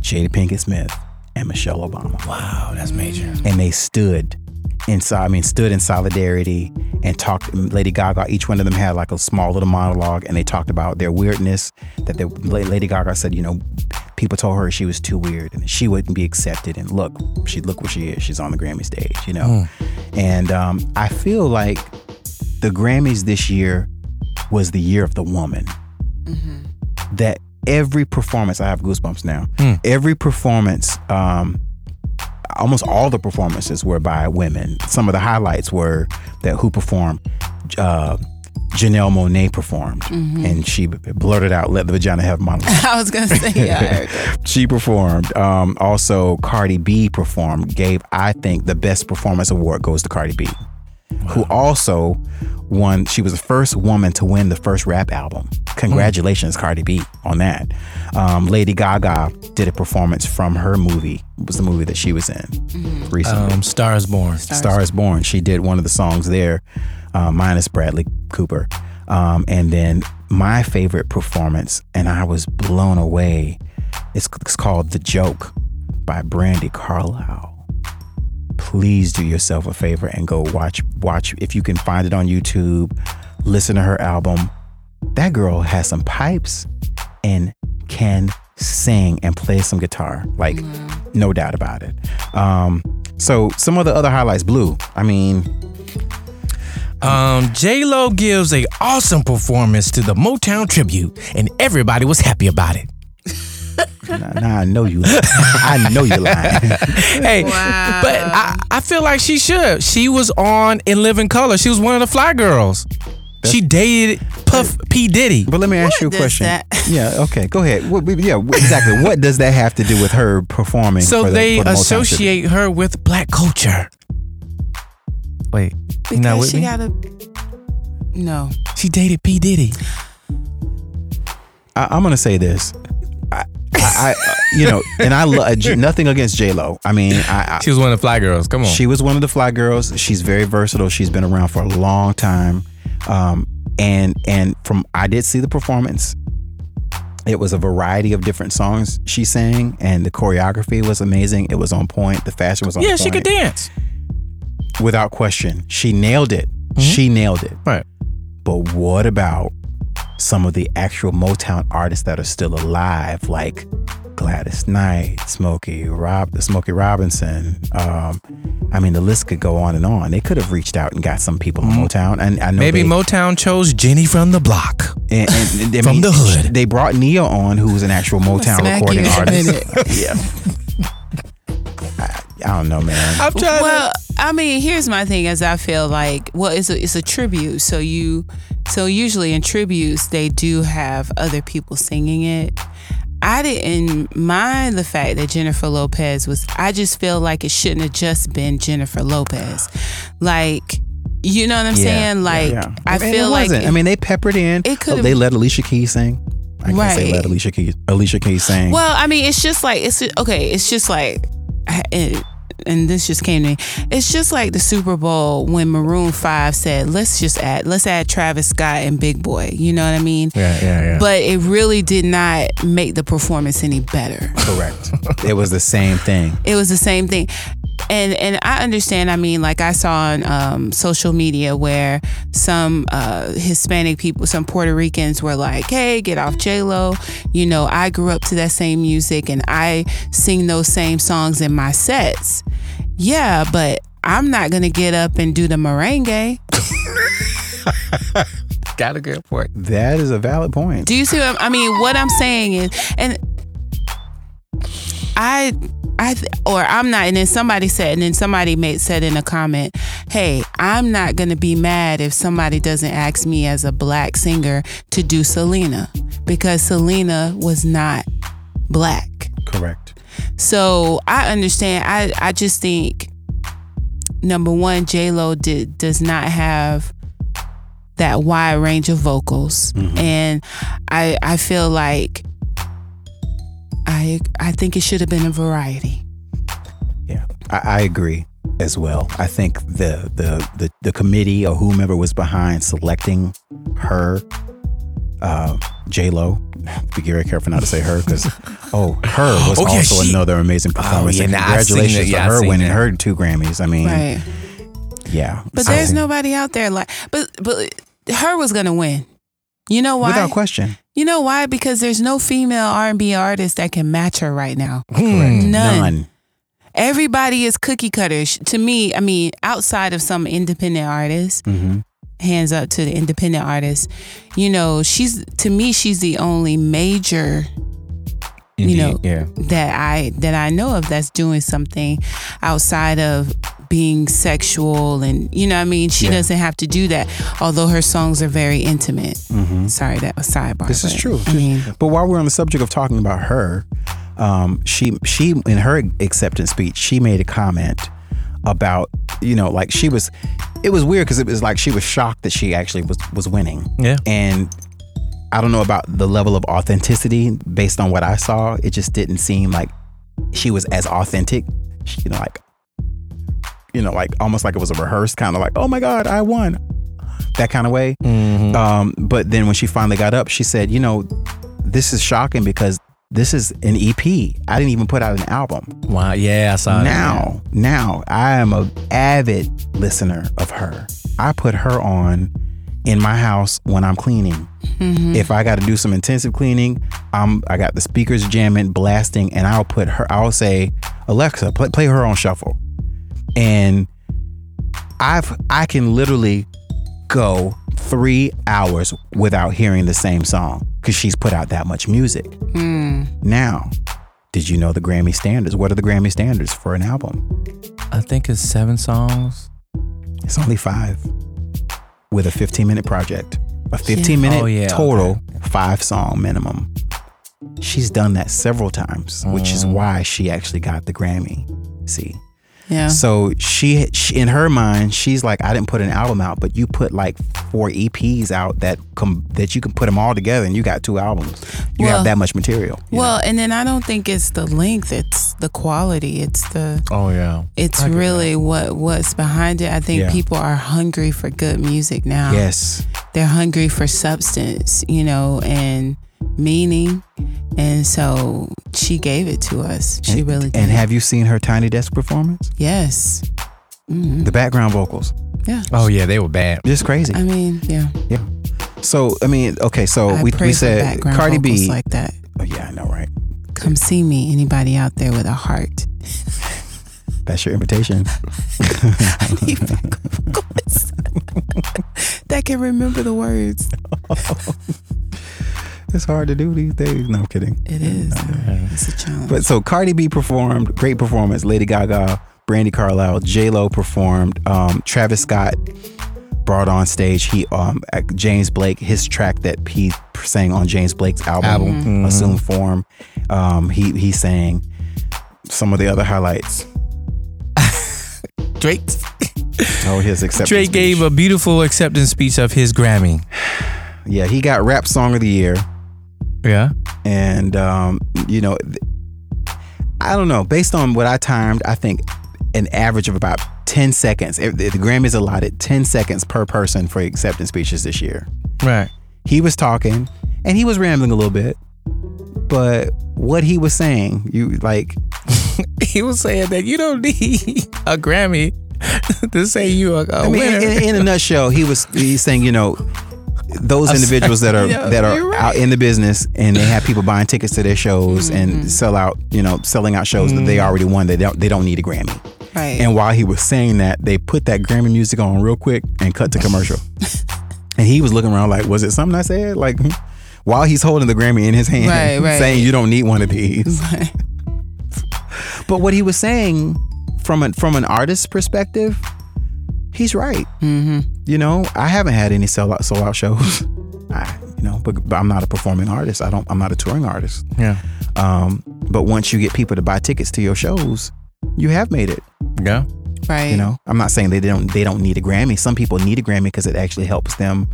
[0.00, 0.92] Jada Pinkett Smith,
[1.36, 3.26] and Michelle Obama Wow, that's major.
[3.44, 4.36] and they stood
[4.86, 8.92] inside I mean stood in solidarity and talked Lady Gaga each one of them had
[8.92, 13.14] like a small little monologue and they talked about their weirdness that they, Lady Gaga
[13.14, 13.58] said you know
[14.16, 17.12] people told her she was too weird and she wouldn't be accepted and look
[17.46, 19.66] she look where she is she's on the Grammy stage you know?
[20.14, 21.78] And um, I feel like
[22.60, 23.88] the Grammys this year
[24.50, 25.64] was the year of the woman.
[27.12, 29.46] That every performance I have goosebumps now.
[29.58, 29.74] Hmm.
[29.84, 31.60] every performance um,
[32.56, 34.78] almost all the performances were by women.
[34.86, 36.06] Some of the highlights were
[36.42, 37.20] that who performed.
[37.76, 38.16] Uh,
[38.70, 43.26] Janelle Monáe performed, and she blurted out, "Let the vagina have my." I was gonna
[43.26, 44.38] say, yeah, I heard that.
[44.48, 45.34] she performed.
[45.36, 47.74] Um, also, Cardi B performed.
[47.74, 50.46] Gave I think the best performance award goes to Cardi B,
[51.28, 52.20] who also
[52.70, 53.04] won.
[53.06, 55.48] She was the first woman to win the first rap album.
[55.76, 57.72] Congratulations, Cardi B, on that.
[58.16, 61.22] Um, Lady Gaga did a performance from her movie.
[61.38, 63.52] It was the movie that she was in recently.
[63.52, 64.38] Um, Stars Born.
[64.38, 65.22] Star is Born.
[65.22, 66.62] She did one of the songs there,
[67.14, 68.68] uh, minus Bradley Cooper.
[69.06, 73.58] Um, and then my favorite performance, and I was blown away.
[74.14, 75.52] It's, it's called "The Joke"
[76.04, 77.54] by Brandi Carlile.
[78.58, 82.26] Please do yourself a favor and go watch watch if you can find it on
[82.26, 82.96] YouTube.
[83.44, 84.50] Listen to her album.
[85.14, 86.66] That girl has some pipes
[87.24, 87.52] and
[87.88, 90.24] can sing and play some guitar.
[90.36, 90.58] Like,
[91.14, 91.94] no doubt about it.
[92.34, 92.82] Um,
[93.16, 94.76] so some of the other highlights, Blue.
[94.94, 95.44] I mean,
[97.00, 102.48] Um, J Lo gives a awesome performance to the Motown tribute, and everybody was happy
[102.48, 102.90] about it.
[104.08, 105.02] now, now I know you.
[105.04, 106.60] I know you lying.
[107.22, 108.00] hey, Wow.
[108.02, 109.82] but I, I feel like she should.
[109.82, 111.58] She was on In Living Color.
[111.58, 112.86] She was one of the fly girls.
[113.44, 115.44] she dated Puff P Diddy.
[115.44, 116.44] But let me ask you a question.
[116.46, 117.90] that- Yeah, okay, go ahead.
[117.90, 119.02] What, yeah, exactly.
[119.04, 121.02] What does that have to do with her performing?
[121.02, 123.90] So the- they the associate her with black culture.
[125.52, 125.74] Wait,
[126.10, 126.62] you not Because with she me?
[126.62, 128.50] got a no.
[128.76, 129.72] she dated P Diddy.
[131.76, 132.72] I, I'm gonna say this.
[133.30, 133.44] I,
[133.96, 136.78] I, I you know, and I love nothing against J Lo.
[136.84, 138.48] I mean, I, I She was one of the fly girls.
[138.48, 138.66] Come on.
[138.66, 139.98] She was one of the fly girls.
[139.98, 140.88] She's very versatile.
[140.88, 142.62] She's been around for a long time.
[143.08, 143.46] Um,
[143.78, 146.14] and and from I did see the performance.
[147.26, 151.48] It was a variety of different songs she sang, and the choreography was amazing.
[151.50, 152.24] It was on point.
[152.24, 152.88] The fashion was on point.
[152.88, 153.00] yeah, point.
[153.00, 153.70] she could dance.
[154.80, 155.64] without question.
[155.68, 156.48] She nailed it.
[156.48, 156.80] Mm-hmm.
[156.80, 157.52] She nailed it.
[157.66, 157.84] Right.
[158.44, 159.52] But what about
[160.18, 163.66] some of the actual Motown artists that are still alive, like
[164.16, 167.58] Gladys Knight, Smokey Rob, Smokey Robinson?
[167.72, 168.20] Um,
[168.72, 170.10] I mean, the list could go on and on.
[170.10, 172.58] They could have reached out and got some people on Motown, and I know.
[172.58, 174.82] Maybe they, Motown chose Jenny from the block.
[175.10, 176.52] and, and, and From mean, the hood.
[176.52, 179.86] They brought Ne-Yo on, who was an actual Motown recording you in a artist.
[180.02, 180.14] yeah.
[181.98, 183.20] I, I don't know, man.
[183.20, 186.80] I'm trying Well, I mean, here's my thing: as I feel like, well, it's a
[186.82, 187.60] it's a tribute.
[187.60, 188.26] So you,
[188.68, 192.58] so usually in tributes they do have other people singing it.
[193.20, 196.46] I didn't mind the fact that Jennifer Lopez was.
[196.56, 199.68] I just feel like it shouldn't have just been Jennifer Lopez.
[200.20, 200.62] Like,
[201.24, 202.22] you know what I'm saying?
[202.22, 202.54] Like,
[202.86, 203.66] I And feel it like wasn't.
[203.66, 204.62] I mean, they peppered in.
[204.64, 206.20] It could've- oh, They let Alicia Keys sing.
[206.62, 207.12] I can say Right.
[207.14, 207.74] let Alicia Keys.
[207.88, 208.70] Alicia Keys sing.
[208.70, 210.50] Well, I mean, it's just like it's okay.
[210.52, 211.24] It's just like,
[211.90, 212.22] it,
[212.66, 213.56] and this just came to me.
[213.90, 218.08] It's just like the Super Bowl when Maroon Five said, "Let's just add, let's add
[218.08, 220.30] Travis Scott and Big Boi." You know what I mean?
[220.34, 220.98] Yeah, yeah, yeah.
[220.98, 224.32] But it really did not make the performance any better.
[224.36, 224.90] correct.
[225.24, 226.36] it was the same thing.
[226.44, 227.28] It was the same thing.
[227.90, 229.10] And and I understand.
[229.10, 232.00] I mean, like I saw on um, social media where
[232.32, 236.94] some uh, Hispanic people, some Puerto Ricans were like, "Hey, get off J Lo."
[237.32, 241.40] You know, I grew up to that same music, and I sing those same songs
[241.40, 242.42] in my sets.
[242.96, 246.38] Yeah, but I'm not gonna get up and do the merengue.
[248.76, 249.50] Got a good point.
[249.54, 250.86] That is a valid point.
[250.86, 251.18] Do you see?
[251.18, 253.18] What I'm, I mean, what I'm saying is, and
[255.16, 255.52] I,
[255.98, 257.06] I, th- or I'm not.
[257.06, 259.76] And then somebody said, and then somebody made said in a comment,
[260.10, 264.62] "Hey, I'm not gonna be mad if somebody doesn't ask me as a black singer
[264.90, 265.90] to do Selena
[266.24, 268.04] because Selena was not
[268.68, 269.08] black."
[269.48, 269.94] correct.
[270.36, 271.84] So I understand.
[271.86, 273.08] I I just think
[274.22, 276.92] number one, J Lo did does not have
[277.96, 279.98] that wide range of vocals, mm-hmm.
[279.98, 280.44] and
[280.90, 282.24] I I feel like
[283.88, 286.02] I I think it should have been a variety.
[287.06, 288.26] Yeah, I, I agree
[288.60, 289.06] as well.
[289.18, 293.34] I think the, the the the committee or whomever was behind selecting
[293.76, 294.20] her,
[295.22, 295.56] uh,
[295.88, 296.34] J Lo.
[296.96, 298.26] Be very careful not to say her because
[298.74, 301.16] oh, her was Oh, yeah, also she- another amazing performance.
[301.16, 302.04] yeah, and nah, congratulations it.
[302.04, 302.74] to Yeah, her winning that.
[302.74, 303.60] her two Grammys.
[303.62, 304.20] I mean, Right.
[305.08, 307.72] yeah, But So- there's nobody out there like but but
[308.14, 309.06] her was gonna win.
[309.70, 310.08] You know why?
[310.08, 310.76] without question.
[310.98, 311.46] You know why?
[311.46, 314.82] Because there's no female R&B artist that can match her right now.
[314.92, 315.44] Correct.
[315.44, 315.80] None.
[315.80, 316.08] None.
[316.74, 318.36] Everybody is cookie cutters.
[318.46, 321.84] To me, I mean, outside of some independent artists, Mhm.
[322.18, 323.86] hands up to the independent artists.
[324.34, 327.46] You know, she's to me, she's the only major
[328.58, 329.26] you know yeah.
[329.36, 331.98] that I that I know of that's doing something
[332.42, 333.32] outside of
[333.68, 336.12] being sexual and you know what I mean she Yeah.
[336.12, 337.06] doesn't have to do that
[337.40, 339.16] although her songs are very intimate.
[339.68, 340.54] Sorry that was sidebar.
[340.54, 340.68] Mm-hmm.
[340.68, 341.20] This is true.
[341.26, 343.64] I mean But while we're on the subject of talking about her,
[344.16, 347.90] um, she she in her acceptance speech, she made a comment
[348.44, 348.88] about
[349.20, 350.10] you know like she was.
[350.64, 353.28] It was weird because it was like she was shocked that she actually was was
[353.28, 353.68] winning.
[353.78, 353.96] Yeah.
[354.06, 354.48] And
[355.32, 358.56] I don't know about the level of authenticity based on what I saw.
[358.62, 359.70] It just didn't seem like
[360.32, 361.44] she was as authentic.
[361.84, 362.40] She, you know, like
[363.74, 366.06] you know, like almost like it was a rehearsed kind of like, oh my god,
[366.06, 366.58] I won,
[367.36, 367.94] that kind of way.
[368.02, 368.56] Mm-hmm.
[368.56, 371.02] Um, but then when she finally got up, she said, you know,
[371.64, 372.78] this is shocking because
[373.10, 374.04] this is an EP.
[374.48, 375.64] I didn't even put out an album.
[375.84, 376.12] Wow.
[376.12, 376.82] Yeah, I saw.
[376.82, 380.86] Now, now I am a avid listener of her.
[381.18, 382.32] I put her on
[382.84, 384.48] in my house when I'm cleaning.
[384.78, 385.14] Mm-hmm.
[385.14, 389.32] If I got to do some intensive cleaning, I'm I got the speakers jamming, blasting,
[389.32, 390.06] and I'll put her.
[390.10, 390.72] I'll say,
[391.08, 392.58] Alexa, play, play her on shuffle,
[393.36, 393.86] and
[395.00, 396.46] I've I can literally
[397.08, 402.26] go three hours without hearing the same song because she's put out that much music.
[402.52, 403.04] Hmm.
[403.22, 403.70] Now,
[404.32, 405.56] did you know the Grammy standards?
[405.56, 407.44] What are the Grammy standards for an album?
[407.92, 409.50] I think it's seven songs.
[410.22, 410.98] It's only five
[412.12, 413.38] with a 15 minute project.
[413.72, 416.72] A 15 minute Oh, yeah, total, five song minimum.
[417.60, 419.54] She's done that several times, which Mm.
[419.54, 421.46] is why she actually got the Grammy.
[421.88, 422.14] See?
[422.68, 422.88] Yeah.
[422.88, 426.56] So she, she, in her mind, she's like, I didn't put an album out, but
[426.56, 427.16] you put like
[427.50, 430.82] four EPs out that com- that you can put them all together, and you got
[430.82, 431.40] two albums.
[431.78, 432.78] You Well- have that much material.
[432.90, 433.02] you know?
[433.02, 436.20] Well, and then I don't think it's the length, it's the quality.
[436.20, 437.44] It's the Oh yeah.
[437.56, 439.72] it's I get really what what's behind it.
[439.72, 440.10] I think Yeah.
[440.12, 442.32] people are hungry for good music now.
[442.32, 445.96] yes, They're hungry for substance, you know, and
[446.36, 447.02] meaning.
[447.56, 450.00] And so she gave it to us.
[450.04, 450.56] She and, really did.
[450.60, 452.50] And have you seen her Tiny Desk performance?
[452.56, 453.22] yes.
[453.90, 454.24] Mm-hmm.
[454.24, 455.14] The background vocals,
[455.46, 455.62] Yeah.
[455.72, 456.60] Oh yeah, they were bad.
[456.66, 457.14] just crazy.
[457.14, 457.88] I mean, yeah.
[458.10, 458.22] yeah.
[458.82, 461.68] So I mean, okay, so I we pray we for said background Cardi vocals B.
[461.68, 462.12] like that.
[462.38, 463.08] oh yeah, I know, right?
[463.54, 464.30] Come see me.
[464.30, 465.86] Anybody out there with a heart?
[467.24, 468.04] That's your invitation.
[472.28, 473.68] that can remember the words.
[475.94, 477.08] It's hard to do these days.
[477.08, 477.58] No I'm kidding.
[477.66, 478.12] It is.
[478.72, 479.30] It's a challenge.
[479.30, 481.44] But so Cardi B performed, great performance.
[481.44, 484.38] Lady Gaga, Brandi Carlile, J Lo performed.
[484.46, 485.54] Um, Travis Scott
[486.44, 487.24] brought on stage.
[487.24, 487.80] He um
[488.14, 491.84] James Blake, his track that he sang on James Blake's album, Album.
[491.84, 492.06] Mhm.
[492.06, 492.84] Assume Form.
[493.30, 494.62] Um, he he sang
[495.48, 496.66] some of the other highlights.
[498.60, 498.82] Drake.
[499.86, 500.50] Oh, his acceptance.
[500.50, 503.24] Drake gave a beautiful acceptance speech of his Grammy.
[504.06, 504.26] yeah.
[504.26, 505.56] He got Rap Song of the Year.
[506.44, 506.70] Yeah.
[507.04, 508.56] and um, you know,
[510.00, 510.44] I don't know.
[510.44, 512.00] Based on what I timed, I think
[512.54, 514.38] an average of about ten seconds.
[514.38, 518.26] If the Grammys allotted ten seconds per person for acceptance speeches this year.
[518.62, 518.88] Right.
[519.24, 520.08] He was talking,
[520.44, 521.56] and he was rambling a little bit,
[522.48, 524.94] but what he was saying, you like,
[525.82, 528.52] He was saying that you don't need a Grammy
[529.32, 530.58] to say you are a I mean, winner.
[530.58, 532.76] in, in a nutshell, he was he's saying, you know.
[533.48, 535.40] Those individuals that are that you're right.
[535.40, 538.36] out in the business and they have people buying tickets to their shows mm-hmm.
[538.36, 540.64] and sell out, you know, selling out shows that they mm.
[540.64, 541.06] already won.
[541.06, 542.14] They don't they don't need a Grammy.
[542.54, 542.80] right.
[542.80, 546.14] And while he was saying that, they put that Grammy music on real quick and
[546.14, 546.78] cut to commercial.
[547.78, 549.56] and he was looking around like, was it something I said?
[549.56, 549.88] Like, hmm.
[550.44, 552.38] while he's holding the Grammy in his hand, Right, right.
[552.38, 553.80] saying you don't need one of these.
[555.68, 556.76] But what he was saying
[557.22, 558.98] from an from an artist's perspective,
[559.92, 560.46] he's right.
[560.60, 561.00] mm-hmm.
[561.28, 563.62] You know, I haven't had any sell out sold out shows.
[564.10, 566.22] I, you know, but, but I'm not a performing artist.
[566.22, 566.46] I don't.
[566.50, 567.44] I'm not a touring artist.
[567.58, 567.76] yeah.
[568.16, 571.12] Um, but once you get people to buy tickets to your shows,
[571.56, 572.20] you have made it.
[572.62, 572.84] Yeah.
[573.28, 573.50] Right.
[573.50, 575.58] You know, I'm not saying they don't they don't need a Grammy.
[575.58, 577.68] Some people need a Grammy because it actually helps them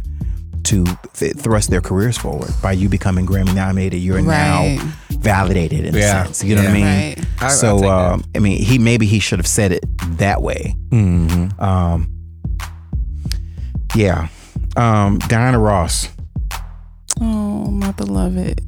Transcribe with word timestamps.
to 0.65 0.85
th- 1.13 1.37
thrust 1.37 1.71
their 1.71 1.81
careers 1.81 2.19
forward. 2.19 2.51
By 2.61 2.73
you 2.73 2.89
becoming 2.89 3.25
Grammy 3.27 3.55
nominated, 3.55 4.01
you're 4.01 4.21
Right. 4.21 4.79
now 4.79 4.95
validated 5.11 5.85
in 5.87 5.95
Yeah. 5.95 6.23
a 6.23 6.25
sense. 6.27 6.43
You 6.43 6.57
know 6.57 6.63
what 6.63 6.71
I 6.71 6.75
mean? 6.75 6.85
Right. 6.85 7.17
I- 7.41 7.47
I 7.47 7.49
so, 7.51 7.79
take 7.79 7.89
um, 7.89 8.25
I 8.35 8.39
mean, 8.41 8.63
he 8.63 8.79
maybe 8.79 9.07
he 9.07 9.21
should 9.21 9.39
have 9.39 9.47
said 9.47 9.71
it 9.73 9.85
that 10.19 10.43
way. 10.43 10.75
Mm-hmm. 10.89 11.63
Um, 11.63 12.11
yeah. 13.95 14.29
Um, 14.77 15.19
Diana 15.29 15.59
Ross. 15.59 16.09
Oh, 17.21 17.71
my 17.71 17.93
beloved. 17.93 18.61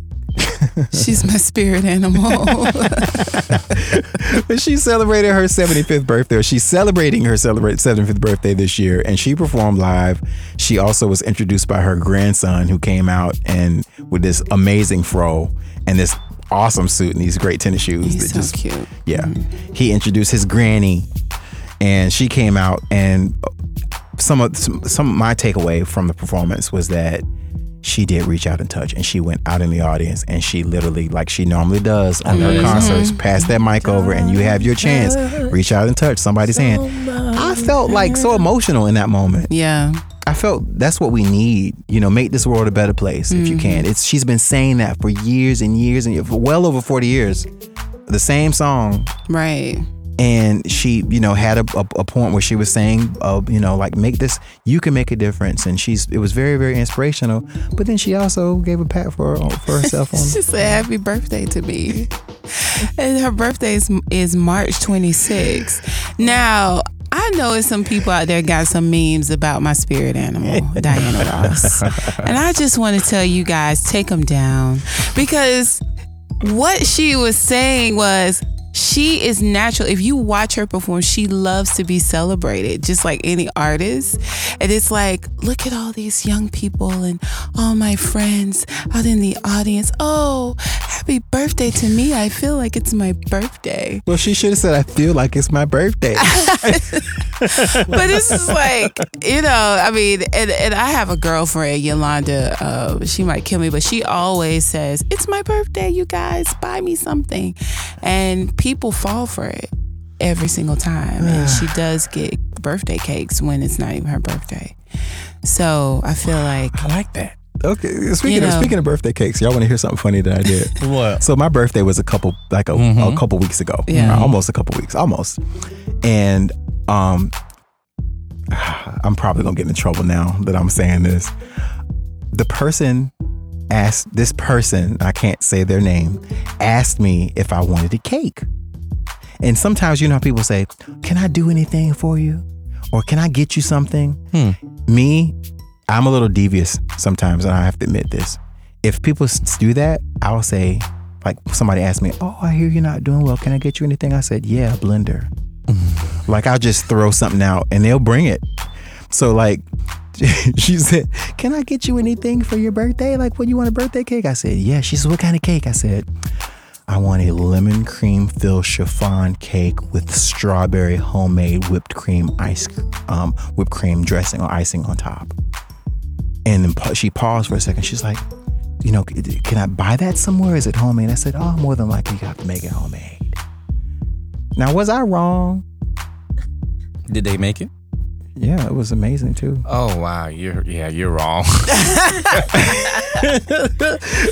She's 0.92 1.24
my 1.24 1.36
spirit 1.36 1.84
animal. 1.84 2.46
she 4.58 4.76
celebrated 4.76 5.32
her 5.32 5.44
75th 5.44 6.06
birthday. 6.06 6.42
She's 6.42 6.62
celebrating 6.62 7.24
her 7.24 7.36
celebrate 7.36 7.76
75th 7.76 8.20
birthday 8.20 8.54
this 8.54 8.78
year, 8.78 9.02
and 9.04 9.18
she 9.18 9.34
performed 9.34 9.78
live. 9.78 10.20
She 10.58 10.78
also 10.78 11.06
was 11.06 11.22
introduced 11.22 11.68
by 11.68 11.80
her 11.80 11.96
grandson, 11.96 12.68
who 12.68 12.78
came 12.78 13.08
out 13.08 13.38
and 13.46 13.84
with 14.10 14.22
this 14.22 14.42
amazing 14.50 15.02
fro 15.02 15.50
and 15.86 15.98
this 15.98 16.16
awesome 16.50 16.88
suit 16.88 17.14
and 17.14 17.20
these 17.20 17.38
great 17.38 17.60
tennis 17.60 17.82
shoes. 17.82 18.04
He's 18.04 18.32
so 18.32 18.56
cute. 18.56 18.88
Yeah, 19.06 19.26
he 19.72 19.92
introduced 19.92 20.30
his 20.30 20.44
granny, 20.44 21.04
and 21.80 22.12
she 22.12 22.28
came 22.28 22.56
out. 22.56 22.80
And 22.90 23.34
some 24.18 24.40
of 24.40 24.57
some, 24.57 24.83
some 24.85 25.11
of 25.11 25.16
my 25.16 25.35
takeaway 25.35 25.87
from 25.87 26.07
the 26.07 26.14
performance 26.14 26.72
was 26.72 26.88
that 26.88 27.22
she 27.87 28.05
did 28.05 28.26
reach 28.26 28.46
out 28.46 28.61
and 28.61 28.68
touch, 28.68 28.92
and 28.94 29.07
she 29.07 29.20
went 29.20 29.40
out 29.46 29.62
in 29.62 29.70
the 29.70 29.81
audience, 29.81 30.24
and 30.26 30.42
she 30.42 30.64
literally, 30.64 31.09
like 31.09 31.29
she 31.29 31.44
normally 31.44 31.79
does 31.79 32.20
on 32.22 32.40
her 32.40 32.50
mm-hmm. 32.50 32.62
concerts, 32.64 33.12
pass 33.12 33.46
that 33.46 33.61
mic 33.61 33.88
over, 33.88 34.12
and 34.12 34.31
you 34.31 34.40
have 34.40 34.61
your 34.61 34.74
chance. 34.74 35.14
Reach 35.52 35.70
out 35.70 35.87
and 35.87 35.96
touch 35.96 36.18
somebody's 36.18 36.57
hand. 36.57 37.09
I 37.09 37.55
felt 37.55 37.90
like 37.90 38.16
so 38.16 38.35
emotional 38.35 38.87
in 38.87 38.94
that 38.94 39.09
moment. 39.09 39.46
Yeah. 39.50 39.92
I 40.26 40.35
felt 40.35 40.64
that's 40.76 40.98
what 40.98 41.12
we 41.12 41.22
need. 41.22 41.76
You 41.87 42.00
know, 42.00 42.11
make 42.11 42.33
this 42.33 42.44
world 42.44 42.66
a 42.66 42.72
better 42.72 42.92
place 42.92 43.31
if 43.31 43.46
you 43.46 43.57
can. 43.57 43.85
Mm-hmm. 43.85 43.90
It's 43.92 44.02
she's 44.02 44.24
been 44.24 44.40
saying 44.40 44.79
that 44.79 45.00
for 45.00 45.09
years 45.09 45.62
and 45.62 45.79
years 45.79 46.07
and 46.07 46.14
years, 46.16 46.29
well 46.29 46.66
over 46.66 46.81
forty 46.81 47.07
years. 47.07 47.46
The 48.09 48.18
same 48.18 48.52
song, 48.52 49.07
Right. 49.29 49.79
And 50.18 50.68
she, 50.70 51.05
you 51.09 51.20
know, 51.20 51.35
had 51.35 51.59
a, 51.59 51.64
a, 51.76 51.87
a 51.96 52.05
point 52.05 52.33
where 52.33 52.42
she 52.42 52.57
was 52.57 52.72
saying, 52.72 53.16
uh, 53.20 53.42
you 53.48 53.61
know, 53.61 53.76
like 53.76 53.96
make 53.96 54.18
this, 54.18 54.38
you 54.64 54.81
can 54.81 54.94
make 54.94 55.11
a 55.11 55.16
difference, 55.16 55.66
and 55.66 55.79
she's 55.79 56.11
it 56.11 56.18
was 56.18 56.33
very 56.33 56.57
very 56.57 56.79
inspirational. 56.79 57.46
But 57.74 57.87
then 57.87 57.96
she 57.96 58.14
also 58.14 58.57
gave 58.57 58.81
a 58.81 58.85
pat 58.85 59.12
for 59.12 59.37
for 59.37 59.72
herself 59.81 60.14
on. 60.14 60.20
She 60.20 60.42
said 60.42 60.85
happy 60.85 60.96
birthday 60.96 61.44
to 61.46 61.62
me. 61.62 62.09
and 62.98 63.18
her 63.20 63.31
birthday 63.31 63.74
is, 63.74 63.90
is 64.11 64.37
March 64.37 64.70
26th. 64.70 66.18
Now, 66.18 66.83
I 67.12 67.31
know 67.31 67.55
it's 67.55 67.66
some 67.66 67.85
people 67.85 68.12
out 68.12 68.26
there 68.26 68.42
got 68.42 68.66
some 68.66 68.90
memes 68.90 69.31
about 69.31 69.62
my 69.62 69.72
spirit 69.72 70.16
animal, 70.16 70.61
Diana 70.81 71.24
Ross. 71.31 71.83
And 72.18 72.37
I 72.37 72.52
just 72.52 72.79
want 72.79 73.00
to 73.00 73.09
tell 73.09 73.24
you 73.24 73.44
guys, 73.44 73.83
take 73.83 74.09
them 74.09 74.22
down. 74.22 74.79
Because 75.14 75.81
what 76.42 76.87
she 76.87 77.16
was 77.16 77.37
saying 77.37 77.96
was 77.96 78.42
she 78.76 79.24
is 79.24 79.42
natural. 79.42 79.88
If 79.88 80.02
you 80.02 80.16
watch 80.16 80.54
her 80.56 80.66
perform, 80.66 81.00
she 81.00 81.26
loves 81.26 81.74
to 81.76 81.84
be 81.84 81.98
celebrated, 81.98 82.82
just 82.82 83.04
like 83.04 83.22
any 83.24 83.48
artist. 83.56 84.20
And 84.60 84.70
it's 84.70 84.90
like, 84.90 85.26
look 85.42 85.66
at 85.66 85.72
all 85.72 85.92
these 85.92 86.26
young 86.26 86.50
people 86.50 86.90
and 86.90 87.18
all 87.56 87.74
my 87.74 87.96
friends 87.96 88.66
out 88.94 89.06
in 89.06 89.20
the 89.20 89.36
audience. 89.44 89.90
Oh, 89.98 90.56
happy 90.58 91.20
birthday 91.20 91.70
to 91.70 91.88
me. 91.88 92.12
I 92.12 92.28
feel 92.28 92.56
like 92.56 92.76
it's 92.76 92.92
my 92.92 93.12
birthday. 93.12 94.02
Well, 94.06 94.18
she 94.18 94.34
should 94.34 94.50
have 94.50 94.58
said, 94.58 94.74
"I 94.74 94.82
feel 94.82 95.14
like 95.14 95.36
it's 95.36 95.50
my 95.50 95.64
birthday." 95.64 96.14
but 97.38 98.08
it's 98.08 98.30
just 98.30 98.48
like 98.48 98.98
you 99.22 99.42
know 99.42 99.78
i 99.82 99.90
mean 99.90 100.22
and, 100.32 100.50
and 100.50 100.72
i 100.72 100.86
have 100.86 101.10
a 101.10 101.18
girlfriend 101.18 101.82
yolanda 101.82 102.56
uh, 102.60 103.04
she 103.04 103.22
might 103.22 103.44
kill 103.44 103.60
me 103.60 103.68
but 103.68 103.82
she 103.82 104.02
always 104.02 104.64
says 104.64 105.04
it's 105.10 105.28
my 105.28 105.42
birthday 105.42 105.90
you 105.90 106.06
guys 106.06 106.46
buy 106.62 106.80
me 106.80 106.94
something 106.94 107.54
and 108.00 108.56
people 108.56 108.65
fall 108.74 109.26
for 109.26 109.46
it 109.46 109.70
every 110.20 110.48
single 110.48 110.76
time 110.76 111.24
and 111.24 111.48
she 111.50 111.66
does 111.74 112.07
get 112.09 112.38
birthday 112.62 112.96
cakes 112.98 113.42
when 113.42 113.62
it's 113.62 113.79
not 113.79 113.92
even 113.92 114.07
her 114.07 114.18
birthday 114.18 114.74
so 115.44 116.00
i 116.05 116.14
feel 116.14 116.38
like 116.38 116.72
I 116.83 116.88
like 116.88 117.12
that. 117.14 117.37
okay, 117.64 117.88
speaking 118.14 118.42
You 118.42 118.48
of 118.48 118.55
speaking 118.55 118.79
of 118.79 118.85
birthday 118.85 119.12
cakes, 119.12 119.40
y'all 119.40 119.50
want 119.50 119.62
to 119.62 119.68
hear 119.68 119.76
something 119.76 119.96
funny 119.98 120.20
that 120.22 120.38
I 120.38 120.42
did? 120.42 120.68
What? 120.90 121.22
So 121.22 121.37
my 121.37 121.48
birthday 121.48 121.83
was 121.83 121.98
a 121.98 122.05
couple 122.05 122.35
like 122.50 122.68
a, 122.68 122.74
a 122.74 123.16
couple 123.16 123.38
weeks 123.38 123.61
ago. 123.61 123.83
Yeah. 123.88 124.16
Uh, 124.16 124.20
almost 124.20 124.48
a 124.48 124.52
couple 124.52 124.79
weeks, 124.81 124.94
almost. 124.94 125.38
And 126.02 126.52
um 126.88 127.31
I'm 129.05 129.14
probably 129.16 129.42
going 129.42 129.55
to 129.57 129.62
get 129.62 129.68
in 129.68 129.74
trouble 129.74 130.05
now 130.05 130.33
that 130.40 130.55
I'm 130.57 130.70
saying 130.70 131.02
this. 131.02 131.31
The 132.33 132.44
person 132.44 133.11
asked 133.70 134.14
this 134.14 134.33
person, 134.33 134.96
I 135.00 135.12
can't 135.12 135.42
say 135.42 135.64
their 135.64 135.81
name, 135.81 136.20
asked 136.61 137.00
me 137.00 137.33
if 137.37 137.52
I 137.52 137.61
wanted 137.62 137.92
a 137.94 137.98
cake. 137.98 138.42
And 139.42 139.57
sometimes 139.57 140.01
you 140.01 140.09
know 140.09 140.14
how 140.14 140.20
people 140.20 140.44
say, 140.44 140.66
"Can 141.03 141.16
I 141.16 141.29
do 141.29 141.51
anything 141.51 141.92
for 141.94 142.18
you?" 142.18 142.42
or 142.92 143.03
"Can 143.03 143.18
I 143.18 143.29
get 143.29 143.57
you 143.57 143.62
something?" 143.62 144.12
Hmm. 144.33 144.51
Me, 144.92 145.35
I'm 145.88 146.07
a 146.07 146.11
little 146.11 146.29
devious 146.29 146.79
sometimes, 146.96 147.44
and 147.44 147.55
I 147.55 147.64
have 147.64 147.79
to 147.81 147.87
admit 147.87 148.11
this. 148.11 148.38
If 148.83 149.03
people 149.03 149.27
do 149.59 149.75
that, 149.75 150.01
I'll 150.22 150.42
say, 150.42 150.81
like 151.25 151.37
somebody 151.53 151.83
asked 151.83 152.03
me, 152.03 152.12
"Oh, 152.20 152.37
I 152.40 152.53
hear 152.53 152.68
you're 152.68 152.83
not 152.83 153.05
doing 153.05 153.20
well. 153.20 153.37
Can 153.37 153.53
I 153.53 153.59
get 153.59 153.81
you 153.81 153.87
anything?" 153.87 154.12
I 154.12 154.20
said, 154.20 154.46
"Yeah, 154.46 154.75
a 154.75 154.77
blender." 154.77 155.29
Mm. 155.66 156.29
like 156.29 156.46
I'll 156.46 156.61
just 156.61 156.85
throw 156.85 157.11
something 157.11 157.42
out, 157.42 157.66
and 157.72 157.85
they'll 157.85 157.99
bring 157.99 158.27
it. 158.27 158.40
So 159.11 159.35
like, 159.35 159.61
she 160.57 160.79
said, 160.79 161.09
"Can 161.37 161.53
I 161.53 161.62
get 161.62 161.87
you 161.87 161.99
anything 161.99 162.42
for 162.42 162.57
your 162.57 162.72
birthday? 162.72 163.16
Like, 163.16 163.38
what 163.38 163.49
you 163.49 163.57
want 163.57 163.68
a 163.68 163.72
birthday 163.72 164.05
cake?" 164.05 164.25
I 164.25 164.35
said, 164.35 164.57
"Yeah." 164.59 164.81
She 164.81 164.96
said, 164.96 165.11
"What 165.11 165.20
kind 165.20 165.35
of 165.35 165.42
cake?" 165.42 165.66
I 165.66 165.72
said, 165.72 166.09
I 166.88 166.99
want 166.99 167.22
a 167.22 167.33
lemon 167.33 167.85
cream 167.85 168.29
filled 168.29 168.64
chiffon 168.64 169.35
cake 169.37 169.92
with 169.92 170.14
strawberry 170.14 170.94
homemade 170.94 171.68
whipped 171.68 171.96
cream 171.96 172.31
ice, 172.38 172.68
um, 173.09 173.33
whipped 173.57 173.72
cream 173.72 174.05
dressing 174.05 174.40
or 174.40 174.51
icing 174.51 174.85
on 174.85 174.96
top. 174.96 175.35
And 176.46 176.64
then 176.64 176.94
she 176.94 177.11
paused 177.11 177.49
for 177.49 177.57
a 177.57 177.61
second. 177.61 177.83
She's 177.83 178.05
like, 178.05 178.16
you 178.85 178.92
know, 178.92 179.03
can 179.03 179.59
I 179.59 179.66
buy 179.66 179.96
that 179.96 180.16
somewhere? 180.16 180.55
Is 180.55 180.68
it 180.68 180.77
homemade? 180.77 181.11
I 181.11 181.14
said, 181.14 181.35
oh, 181.37 181.57
more 181.57 181.75
than 181.75 181.88
likely 181.88 182.18
you 182.18 182.27
have 182.27 182.37
to 182.38 182.46
make 182.46 182.62
it 182.62 182.70
homemade. 182.70 183.35
Now, 184.57 184.72
was 184.72 184.88
I 184.88 185.03
wrong? 185.03 185.64
Did 187.11 187.25
they 187.25 187.37
make 187.37 187.61
it? 187.61 187.68
Yeah, 188.37 188.64
it 188.66 188.75
was 188.75 188.92
amazing 188.92 189.35
too. 189.35 189.62
Oh 189.66 189.99
wow, 189.99 190.27
you're 190.29 190.62
yeah, 190.64 190.88
you're 190.88 191.11
wrong. 191.11 191.44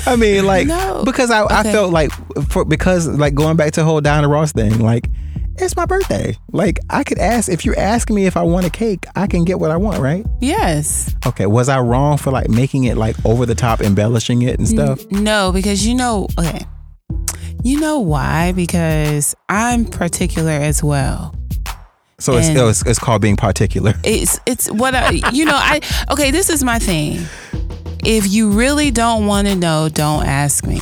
I 0.05 0.15
mean, 0.17 0.45
like, 0.45 0.67
No. 0.67 1.03
because 1.03 1.31
I, 1.31 1.43
I 1.45 1.63
felt 1.63 1.91
like, 1.91 2.11
for 2.49 2.65
because 2.65 3.07
like 3.07 3.33
going 3.33 3.57
back 3.57 3.73
to 3.73 3.81
the 3.81 3.85
whole 3.85 4.01
Diana 4.01 4.27
Ross 4.27 4.51
thing, 4.51 4.79
like, 4.79 5.09
it's 5.57 5.75
my 5.75 5.85
birthday. 5.85 6.35
Like, 6.51 6.79
I 6.89 7.03
could 7.03 7.17
ask 7.17 7.49
if 7.49 7.65
you're 7.65 7.79
asking 7.79 8.15
me 8.15 8.25
if 8.25 8.35
I 8.37 8.43
want 8.43 8.65
a 8.65 8.69
cake, 8.69 9.05
I 9.15 9.25
can 9.25 9.43
get 9.45 9.59
what 9.59 9.71
I 9.71 9.77
want, 9.77 9.99
right? 10.01 10.25
yes 10.41 11.15
Okay, 11.25 11.45
was 11.45 11.69
I 11.69 11.79
wrong 11.79 12.17
for 12.17 12.29
like 12.31 12.49
making 12.49 12.83
it 12.83 12.97
like 12.97 13.15
over 13.25 13.45
the 13.45 13.55
top, 13.55 13.81
embellishing 13.81 14.41
it 14.43 14.59
and 14.59 14.67
stuff? 14.67 15.09
No, 15.11 15.51
because 15.51 15.85
you 15.87 15.95
know, 15.95 16.27
okay. 16.37 16.65
You 17.63 17.79
know 17.79 17.99
why? 17.99 18.51
Because 18.51 19.33
I'm 19.49 19.85
particular 19.85 20.51
as 20.51 20.83
well. 20.83 21.33
So 22.17 22.37
it's, 22.37 22.47
oh, 22.57 22.69
it's 22.69 22.85
it's 22.85 22.99
called 22.99 23.21
being 23.21 23.35
particular. 23.35 23.93
It's 24.03 24.39
it's 24.45 24.71
what 24.71 24.95
I 24.95 25.11
you 25.33 25.45
know, 25.45 25.55
I 25.55 25.81
okay, 26.11 26.31
this 26.31 26.49
is 26.49 26.63
my 26.63 26.79
thing. 26.79 27.25
If 28.05 28.31
you 28.31 28.51
really 28.51 28.91
don't 28.91 29.25
want 29.25 29.47
to 29.47 29.55
know, 29.55 29.89
don't 29.89 30.25
ask 30.25 30.65
me. 30.65 30.79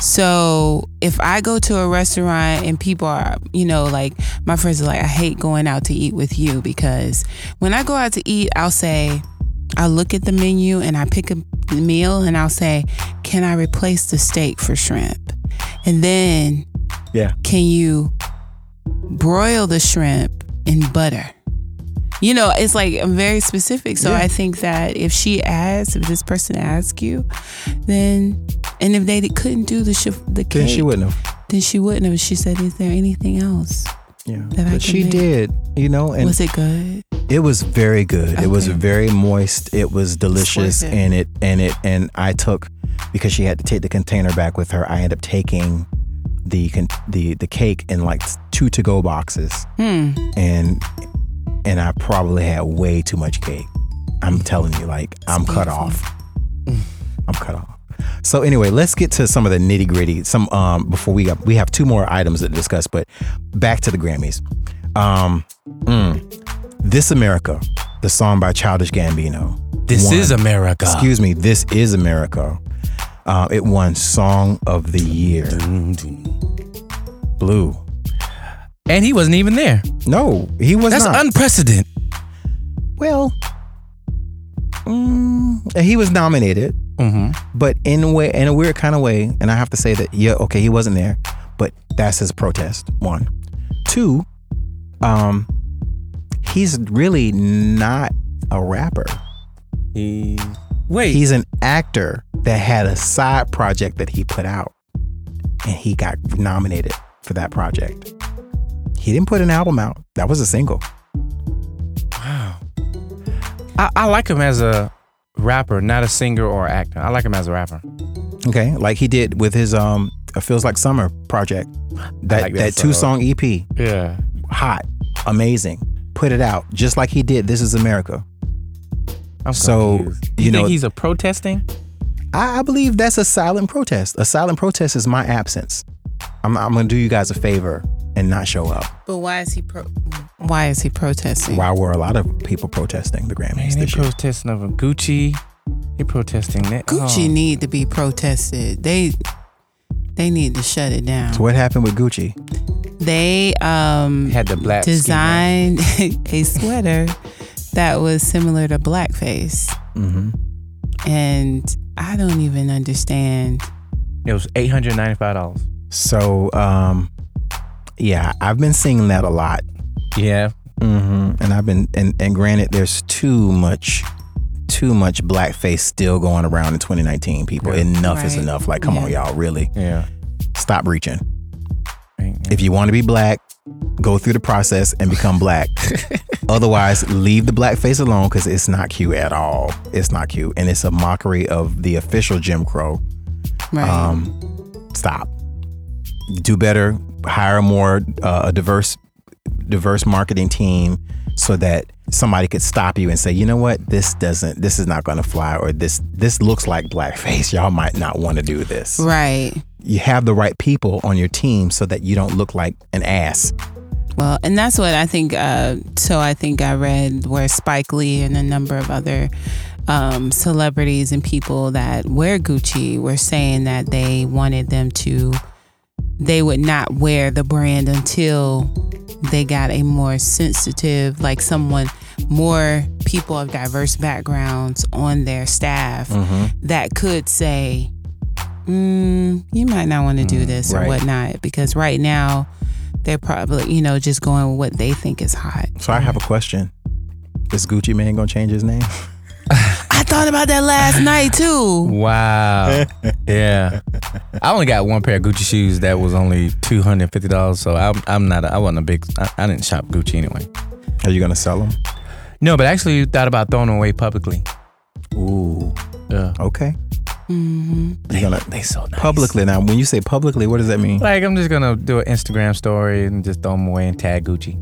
So 0.00 0.88
if 1.02 1.20
I 1.20 1.40
go 1.42 1.58
to 1.58 1.76
a 1.76 1.86
restaurant 1.88 2.64
and 2.64 2.80
people 2.80 3.06
are, 3.06 3.36
you 3.52 3.66
know, 3.66 3.84
like 3.84 4.14
my 4.46 4.56
friends 4.56 4.80
are 4.80 4.86
like, 4.86 5.00
I 5.00 5.06
hate 5.06 5.38
going 5.38 5.66
out 5.66 5.84
to 5.86 5.94
eat 5.94 6.14
with 6.14 6.38
you 6.38 6.62
because 6.62 7.24
when 7.58 7.74
I 7.74 7.82
go 7.82 7.94
out 7.94 8.14
to 8.14 8.22
eat, 8.24 8.48
I'll 8.56 8.70
say, 8.70 9.20
I'll 9.76 9.90
look 9.90 10.14
at 10.14 10.24
the 10.24 10.32
menu 10.32 10.80
and 10.80 10.96
I 10.96 11.04
pick 11.04 11.30
a 11.30 11.36
meal 11.74 12.22
and 12.22 12.36
I'll 12.38 12.48
say, 12.48 12.84
Can 13.24 13.44
I 13.44 13.54
replace 13.54 14.10
the 14.10 14.16
steak 14.18 14.58
for 14.58 14.74
shrimp? 14.74 15.32
And 15.84 16.02
then 16.02 16.64
Yeah. 17.12 17.32
can 17.44 17.64
you 17.64 18.12
broil 19.10 19.66
the 19.66 19.80
shrimp 19.80 20.44
in 20.66 20.80
butter? 20.92 21.24
You 22.22 22.34
know, 22.34 22.52
it's 22.54 22.74
like 22.74 22.94
I'm 23.00 23.16
very 23.16 23.40
specific. 23.40 23.96
So 23.98 24.10
Yeah. 24.10 24.18
I 24.18 24.28
think 24.28 24.60
that 24.60 24.96
if 24.96 25.10
she 25.12 25.42
asks, 25.42 25.96
if 25.96 26.02
this 26.06 26.22
person 26.22 26.56
asks 26.56 27.00
you, 27.02 27.24
then 27.86 28.46
and 28.80 28.94
if 28.94 29.06
they 29.06 29.20
couldn't 29.28 29.64
do 29.64 29.82
the 29.82 29.92
shif- 29.92 30.22
the 30.34 30.44
cake, 30.44 30.52
Then 30.62 30.68
she 30.68 30.82
wouldn't 30.82 31.10
have. 31.10 31.36
Then 31.48 31.60
she 31.60 31.78
wouldn't 31.78 32.06
have. 32.06 32.20
She 32.20 32.34
said, 32.34 32.60
"Is 32.60 32.74
there 32.74 32.90
anything 32.92 33.38
else? 33.38 33.84
Yeah. 34.26 34.42
That 34.50 34.66
I 34.68 34.70
But 34.72 34.82
she 34.82 35.02
make. 35.02 35.12
did, 35.12 35.50
you 35.76 35.88
know, 35.88 36.12
and 36.12 36.26
Was 36.26 36.40
it 36.40 36.52
good?" 36.52 37.02
It 37.30 37.40
was 37.40 37.62
very 37.62 38.04
good. 38.04 38.38
It 38.38 38.48
was 38.48 38.66
very 38.66 39.08
moist. 39.08 39.72
It 39.72 39.90
was 39.92 40.16
delicious, 40.16 40.82
it. 40.82 40.92
and 40.92 41.14
it 41.14 41.28
and 41.40 41.60
it 41.60 41.74
and 41.84 42.10
I 42.16 42.32
took 42.34 42.68
because 43.12 43.32
she 43.32 43.44
had 43.44 43.58
to 43.58 43.64
take 43.64 43.80
the 43.82 43.88
container 43.88 44.32
back 44.34 44.58
with 44.58 44.72
her. 44.72 44.84
I 44.90 44.96
ended 44.96 45.14
up 45.14 45.20
taking 45.22 45.86
the 46.44 46.70
the 47.08 47.34
the 47.34 47.46
cake 47.46 47.84
in 47.88 48.04
like 48.04 48.22
two 48.50 48.68
to 48.70 48.82
go 48.82 49.02
boxes, 49.02 49.66
Hmm. 49.76 50.12
and 50.36 50.82
and 51.64 51.80
I 51.80 51.92
probably 51.98 52.44
had 52.44 52.62
way 52.62 53.02
too 53.02 53.16
much 53.16 53.40
cake. 53.40 53.66
I'm 54.22 54.38
telling 54.38 54.72
you, 54.80 54.86
like 54.86 55.14
I'm 55.28 55.44
cut 55.46 55.68
off. 55.68 56.14
I'm 56.66 57.34
cut 57.34 57.54
off. 57.54 57.66
So 58.22 58.42
anyway, 58.42 58.70
let's 58.70 58.94
get 58.94 59.10
to 59.12 59.26
some 59.28 59.44
of 59.46 59.52
the 59.52 59.58
nitty 59.58 59.86
gritty. 59.86 60.24
Some 60.24 60.48
um 60.50 60.88
before 60.88 61.14
we 61.14 61.24
got 61.24 61.44
we 61.46 61.54
have 61.56 61.70
two 61.70 61.84
more 61.84 62.10
items 62.12 62.40
to 62.40 62.48
discuss, 62.48 62.86
but 62.86 63.06
back 63.56 63.80
to 63.82 63.90
the 63.90 63.98
Grammys. 63.98 64.40
Um, 64.96 65.44
mm, 65.84 66.20
this 66.80 67.10
America, 67.10 67.60
the 68.02 68.08
song 68.08 68.40
by 68.40 68.52
Childish 68.52 68.90
Gambino. 68.90 69.56
This 69.86 70.06
won- 70.06 70.14
is 70.14 70.30
America. 70.30 70.84
Excuse 70.84 71.20
me, 71.20 71.32
this 71.34 71.64
is 71.72 71.92
America. 71.94 72.58
Uh, 73.30 73.46
it 73.52 73.62
won 73.62 73.94
Song 73.94 74.58
of 74.66 74.90
the 74.90 74.98
Year. 74.98 75.46
Blue. 77.38 77.76
And 78.88 79.04
he 79.04 79.12
wasn't 79.12 79.36
even 79.36 79.54
there. 79.54 79.84
No, 80.04 80.48
he 80.58 80.74
was 80.74 80.90
That's 80.90 81.04
not. 81.04 81.24
unprecedented. 81.24 81.86
well, 82.96 83.32
mm, 84.84 85.80
he 85.80 85.96
was 85.96 86.10
nominated. 86.10 86.74
Mm-hmm. 86.96 87.30
but 87.54 87.76
in 87.84 88.02
a 88.02 88.12
way, 88.12 88.32
in 88.34 88.48
a 88.48 88.52
weird 88.52 88.74
kind 88.74 88.96
of 88.96 89.00
way, 89.00 89.30
and 89.40 89.48
I 89.48 89.54
have 89.54 89.70
to 89.70 89.76
say 89.76 89.94
that 89.94 90.12
yeah, 90.12 90.32
okay, 90.32 90.60
he 90.60 90.68
wasn't 90.68 90.96
there, 90.96 91.16
but 91.56 91.72
that's 91.96 92.18
his 92.18 92.32
protest. 92.32 92.90
One, 92.98 93.28
two, 93.86 94.26
um, 95.02 95.46
he's 96.48 96.80
really 96.90 97.30
not 97.30 98.12
a 98.50 98.60
rapper. 98.62 99.06
He 99.94 100.36
Wait. 100.90 101.12
He's 101.12 101.30
an 101.30 101.44
actor 101.62 102.24
that 102.42 102.58
had 102.58 102.84
a 102.84 102.96
side 102.96 103.50
project 103.52 103.96
that 103.98 104.10
he 104.10 104.24
put 104.24 104.44
out, 104.44 104.72
and 105.64 105.74
he 105.76 105.94
got 105.94 106.16
nominated 106.36 106.92
for 107.22 107.32
that 107.34 107.50
project. 107.50 108.12
He 108.98 109.12
didn't 109.12 109.28
put 109.28 109.40
an 109.40 109.50
album 109.50 109.78
out. 109.78 109.96
That 110.16 110.28
was 110.28 110.40
a 110.40 110.46
single. 110.46 110.82
I, 113.78 113.88
I 113.96 114.06
like 114.06 114.28
him 114.28 114.40
as 114.40 114.60
a 114.60 114.92
rapper, 115.38 115.80
not 115.80 116.02
a 116.02 116.08
singer 116.08 116.44
or 116.44 116.66
actor. 116.68 116.98
I 116.98 117.08
like 117.10 117.24
him 117.24 117.34
as 117.34 117.46
a 117.48 117.52
rapper. 117.52 117.80
Okay, 118.48 118.76
like 118.76 118.96
he 118.98 119.08
did 119.08 119.40
with 119.40 119.54
his 119.54 119.74
um 119.74 120.10
"It 120.36 120.40
Feels 120.42 120.64
Like 120.64 120.76
Summer" 120.78 121.10
project. 121.28 121.68
That 122.22 122.42
like 122.42 122.54
that, 122.54 122.74
that 122.74 122.76
two 122.76 122.92
song 122.92 123.22
EP, 123.22 123.42
Yeah. 123.76 124.18
hot, 124.50 124.82
amazing. 125.26 125.78
Put 126.14 126.32
it 126.32 126.40
out 126.40 126.64
just 126.74 126.96
like 126.96 127.10
he 127.10 127.22
did. 127.22 127.46
This 127.46 127.60
is 127.60 127.74
America. 127.74 128.24
I'm 129.46 129.52
So, 129.52 129.96
confused. 129.98 130.28
you 130.38 130.44
you, 130.46 130.50
know- 130.50 130.58
think 130.60 130.68
he's 130.70 130.84
a 130.84 130.90
protesting? 130.90 131.68
I, 132.32 132.60
I 132.60 132.62
believe 132.62 132.96
that's 132.96 133.18
a 133.18 133.24
silent 133.24 133.68
protest. 133.70 134.16
A 134.18 134.24
silent 134.24 134.58
protest 134.58 134.94
is 134.96 135.06
my 135.06 135.24
absence. 135.24 135.84
I'm, 136.44 136.56
I'm 136.56 136.72
gonna 136.74 136.88
do 136.88 136.96
you 136.96 137.08
guys 137.08 137.30
a 137.30 137.34
favor 137.34 137.82
and 138.16 138.28
not 138.30 138.46
show 138.46 138.66
up. 138.68 138.84
But 139.06 139.18
why 139.18 139.40
is 139.40 139.52
he 139.52 139.62
pro? 139.62 139.82
Why 140.38 140.68
is 140.68 140.80
he 140.80 140.90
protesting? 140.90 141.56
Why 141.56 141.72
were 141.72 141.90
a 141.92 141.98
lot 141.98 142.16
of 142.16 142.38
people 142.40 142.68
protesting 142.68 143.28
the 143.28 143.34
Grammys 143.34 143.76
Man, 143.76 143.78
they 143.80 143.86
protesting 143.86 144.50
over 144.50 144.68
Gucci. 144.68 145.36
They 145.98 146.04
protesting 146.04 146.62
that. 146.64 146.86
Gucci 146.86 147.28
Oh. 147.28 147.32
need 147.32 147.60
to 147.62 147.68
be 147.68 147.84
protested. 147.86 148.82
They 148.82 149.12
they 150.14 150.30
need 150.30 150.54
to 150.54 150.62
shut 150.62 150.92
it 150.92 151.04
down. 151.06 151.32
So 151.34 151.42
what 151.42 151.54
happened 151.54 151.84
with 151.84 151.94
Gucci? 151.96 152.34
They 152.98 153.54
um 153.60 154.30
had 154.30 154.46
the 154.48 154.56
black 154.56 154.82
ski 154.84 154.92
designed 154.92 155.80
a 156.32 156.42
sweater 156.44 157.06
that 157.72 158.00
was 158.00 158.22
similar 158.22 158.68
to 158.68 158.78
blackface, 158.78 159.72
hmm 159.94 160.30
and 161.06 161.76
I 161.96 162.16
don't 162.16 162.40
even 162.40 162.68
understand. 162.70 163.62
It 164.26 164.32
was 164.34 164.46
eight 164.56 164.66
hundred 164.68 164.96
ninety 164.96 165.14
five 165.14 165.34
dollars. 165.34 165.66
So 165.90 166.50
um, 166.52 167.10
yeah, 167.98 168.32
I've 168.40 168.58
been 168.58 168.72
seeing 168.74 169.08
that 169.08 169.24
a 169.24 169.30
lot. 169.30 169.60
Yeah. 170.16 170.50
hmm 170.80 171.32
And 171.40 171.52
I've 171.54 171.64
been 171.66 171.88
and 171.94 172.14
and 172.20 172.34
granted, 172.34 172.68
there's 172.72 173.02
too 173.02 173.52
much. 173.52 174.02
Too 174.68 174.94
much 174.94 175.20
blackface 175.24 175.80
still 175.80 176.20
going 176.20 176.44
around 176.44 176.74
in 176.74 176.78
2019. 176.78 177.44
People, 177.46 177.74
Yeah. 177.74 177.80
enough 177.80 178.24
is 178.24 178.36
enough. 178.36 178.68
Like, 178.68 178.82
come 178.82 178.96
on, 178.96 179.10
y'all, 179.10 179.34
really 179.34 179.68
Yeah. 179.74 180.04
stop 180.56 180.86
reaching. 180.86 181.18
Right, 182.20 182.36
If 182.52 182.60
you 182.60 182.70
want 182.70 182.86
to 182.88 182.92
be 182.92 183.02
black, 183.02 183.40
go 184.00 184.18
through 184.18 184.32
the 184.32 184.40
process 184.40 184.92
and 184.94 185.10
become 185.10 185.38
black. 185.38 185.68
Otherwise, 186.48 187.08
leave 187.10 187.46
the 187.46 187.52
blackface 187.52 188.00
alone 188.00 188.28
because 188.28 188.46
it's 188.46 188.68
not 188.68 188.90
cute 188.90 189.14
at 189.14 189.32
all. 189.32 189.72
It's 189.92 190.10
not 190.10 190.28
cute, 190.28 190.54
and 190.56 190.68
it's 190.68 190.84
a 190.84 190.90
mockery 190.90 191.48
of 191.48 191.82
the 191.82 191.96
official 191.96 192.38
Jim 192.38 192.64
Crow. 192.64 193.00
Right. 193.72 193.88
Um, 193.88 194.88
stop. 194.94 195.28
Do 196.42 196.56
better. 196.56 196.96
Hire 197.24 197.62
more 197.62 198.00
uh, 198.22 198.42
a 198.46 198.52
diverse, 198.52 198.96
diverse 199.70 200.04
marketing 200.04 200.48
team 200.48 200.98
so 201.36 201.56
that 201.56 201.86
somebody 202.10 202.48
could 202.48 202.62
stop 202.62 202.98
you 202.98 203.08
and 203.08 203.18
say, 203.18 203.30
you 203.30 203.46
know 203.46 203.56
what, 203.56 203.84
this 203.88 204.14
doesn't, 204.14 204.60
this 204.60 204.78
is 204.78 204.86
not 204.86 205.04
going 205.04 205.16
to 205.16 205.22
fly, 205.22 205.56
or 205.56 205.72
this 205.72 206.02
this 206.12 206.42
looks 206.42 206.66
like 206.66 206.86
blackface. 206.86 207.52
Y'all 207.52 207.70
might 207.70 207.96
not 207.96 208.18
want 208.18 208.36
to 208.36 208.42
do 208.42 208.64
this 208.64 208.98
right. 209.00 209.52
you 209.82 209.98
have 209.98 210.24
the 210.24 210.34
right 210.34 210.56
people 210.58 211.00
on 211.04 211.16
your 211.16 211.28
team 211.28 211.70
so 211.70 211.86
that 211.86 212.02
you 212.02 212.14
don't 212.14 212.36
look 212.36 212.54
like 212.54 212.76
an 212.92 213.02
ass. 213.02 213.52
Well, 214.16 214.38
and 214.42 214.58
that's 214.58 214.78
what 214.78 214.92
I 214.92 215.06
think. 215.06 215.32
Uh, 215.32 215.76
so 215.96 216.18
I 216.18 216.34
think 216.34 216.60
I 216.60 216.74
read 216.74 217.26
where 217.26 217.48
Spike 217.48 217.92
Lee 217.92 218.22
and 218.22 218.36
a 218.36 218.42
number 218.42 218.76
of 218.76 218.90
other 218.90 219.30
um, 219.88 220.30
celebrities 220.30 221.12
and 221.12 221.22
people 221.22 221.70
that 221.72 222.06
wear 222.06 222.38
Gucci 222.38 223.00
were 223.00 223.16
saying 223.16 223.64
that 223.64 223.90
they 223.90 224.26
wanted 224.26 224.68
them 224.68 224.90
to, 224.90 225.32
they 226.18 226.42
would 226.42 226.60
not 226.60 226.92
wear 226.92 227.30
the 227.30 227.44
brand 227.44 227.88
until 227.88 228.64
they 229.30 229.44
got 229.44 229.70
a 229.70 229.82
more 229.82 230.18
sensitive, 230.18 231.20
like 231.20 231.40
someone, 231.40 231.86
more 232.28 232.84
people 233.04 233.38
of 233.38 233.50
diverse 233.52 233.96
backgrounds 233.96 234.86
on 234.92 235.24
their 235.24 235.46
staff 235.46 236.08
that 236.62 236.94
could 236.94 237.28
say, 237.28 237.90
mm, 238.66 239.44
you 239.52 239.66
might 239.66 239.86
not 239.86 240.04
want 240.04 240.18
to 240.18 240.24
do 240.24 240.44
this 240.46 240.72
or 240.72 240.84
whatnot. 240.86 241.40
Because 241.42 241.76
right 241.76 242.00
now, 242.00 242.46
they're 243.02 243.18
probably, 243.18 243.72
you 243.72 243.82
know, 243.82 243.98
just 243.98 244.20
going 244.20 244.50
with 244.50 244.58
what 244.58 244.78
they 244.78 244.92
think 244.92 245.22
is 245.22 245.34
hot. 245.34 245.66
So 245.80 245.92
I 245.92 246.00
have 246.00 246.16
a 246.16 246.20
question. 246.20 246.70
Is 247.52 247.66
Gucci 247.66 247.94
Mane 247.94 248.14
gonna 248.14 248.28
change 248.28 248.52
his 248.52 248.62
name? 248.62 248.82
I 250.00 250.02
thought 250.02 250.28
about 250.28 250.48
that 250.48 250.60
last 250.64 250.98
night 251.02 251.34
too. 251.34 251.82
Wow. 251.90 252.84
yeah. 253.28 253.80
I 254.40 254.50
only 254.52 254.64
got 254.64 254.86
one 254.86 255.02
pair 255.02 255.16
of 255.16 255.22
Gucci 255.22 255.44
shoes 255.44 255.80
that 255.80 256.00
was 256.00 256.14
only 256.14 256.50
two 256.62 256.80
hundred 256.80 257.12
fifty 257.12 257.28
dollars. 257.28 257.60
So 257.60 257.76
I'm 257.76 258.00
I'm 258.06 258.26
not 258.26 258.44
a, 258.46 258.54
I 258.54 258.56
wasn't 258.56 258.78
a 258.78 258.82
big 258.82 259.04
I, 259.18 259.30
I 259.36 259.46
didn't 259.46 259.64
shop 259.64 259.84
Gucci 259.88 260.14
anyway. 260.14 260.46
Are 261.04 261.10
you 261.10 261.20
gonna 261.20 261.36
sell 261.36 261.60
them? 261.60 261.70
No, 262.40 262.56
but 262.56 262.64
actually 262.64 262.96
you 262.96 263.04
thought 263.04 263.28
about 263.28 263.50
throwing 263.50 263.66
them 263.66 263.76
away 263.76 263.92
publicly. 263.92 264.42
Ooh, 265.14 265.74
Yeah. 266.08 266.32
okay. 266.40 266.74
hmm 267.26 267.92
You're 268.10 268.22
gonna 268.22 268.40
They 268.48 268.62
so 268.62 268.86
nice. 268.86 268.98
publicly 269.00 269.44
now. 269.44 269.60
When 269.60 269.78
you 269.78 269.84
say 269.84 270.00
publicly, 270.00 270.46
what 270.46 270.56
does 270.58 270.68
that 270.68 270.80
mean? 270.80 271.00
Like 271.00 271.22
I'm 271.22 271.36
just 271.36 271.50
gonna 271.50 271.76
do 271.76 271.98
an 271.98 272.06
Instagram 272.06 272.56
story 272.56 273.04
and 273.04 273.22
just 273.22 273.42
throw 273.42 273.52
them 273.52 273.68
away 273.68 273.86
and 273.86 273.98
tag 273.98 274.24
Gucci. 274.24 274.56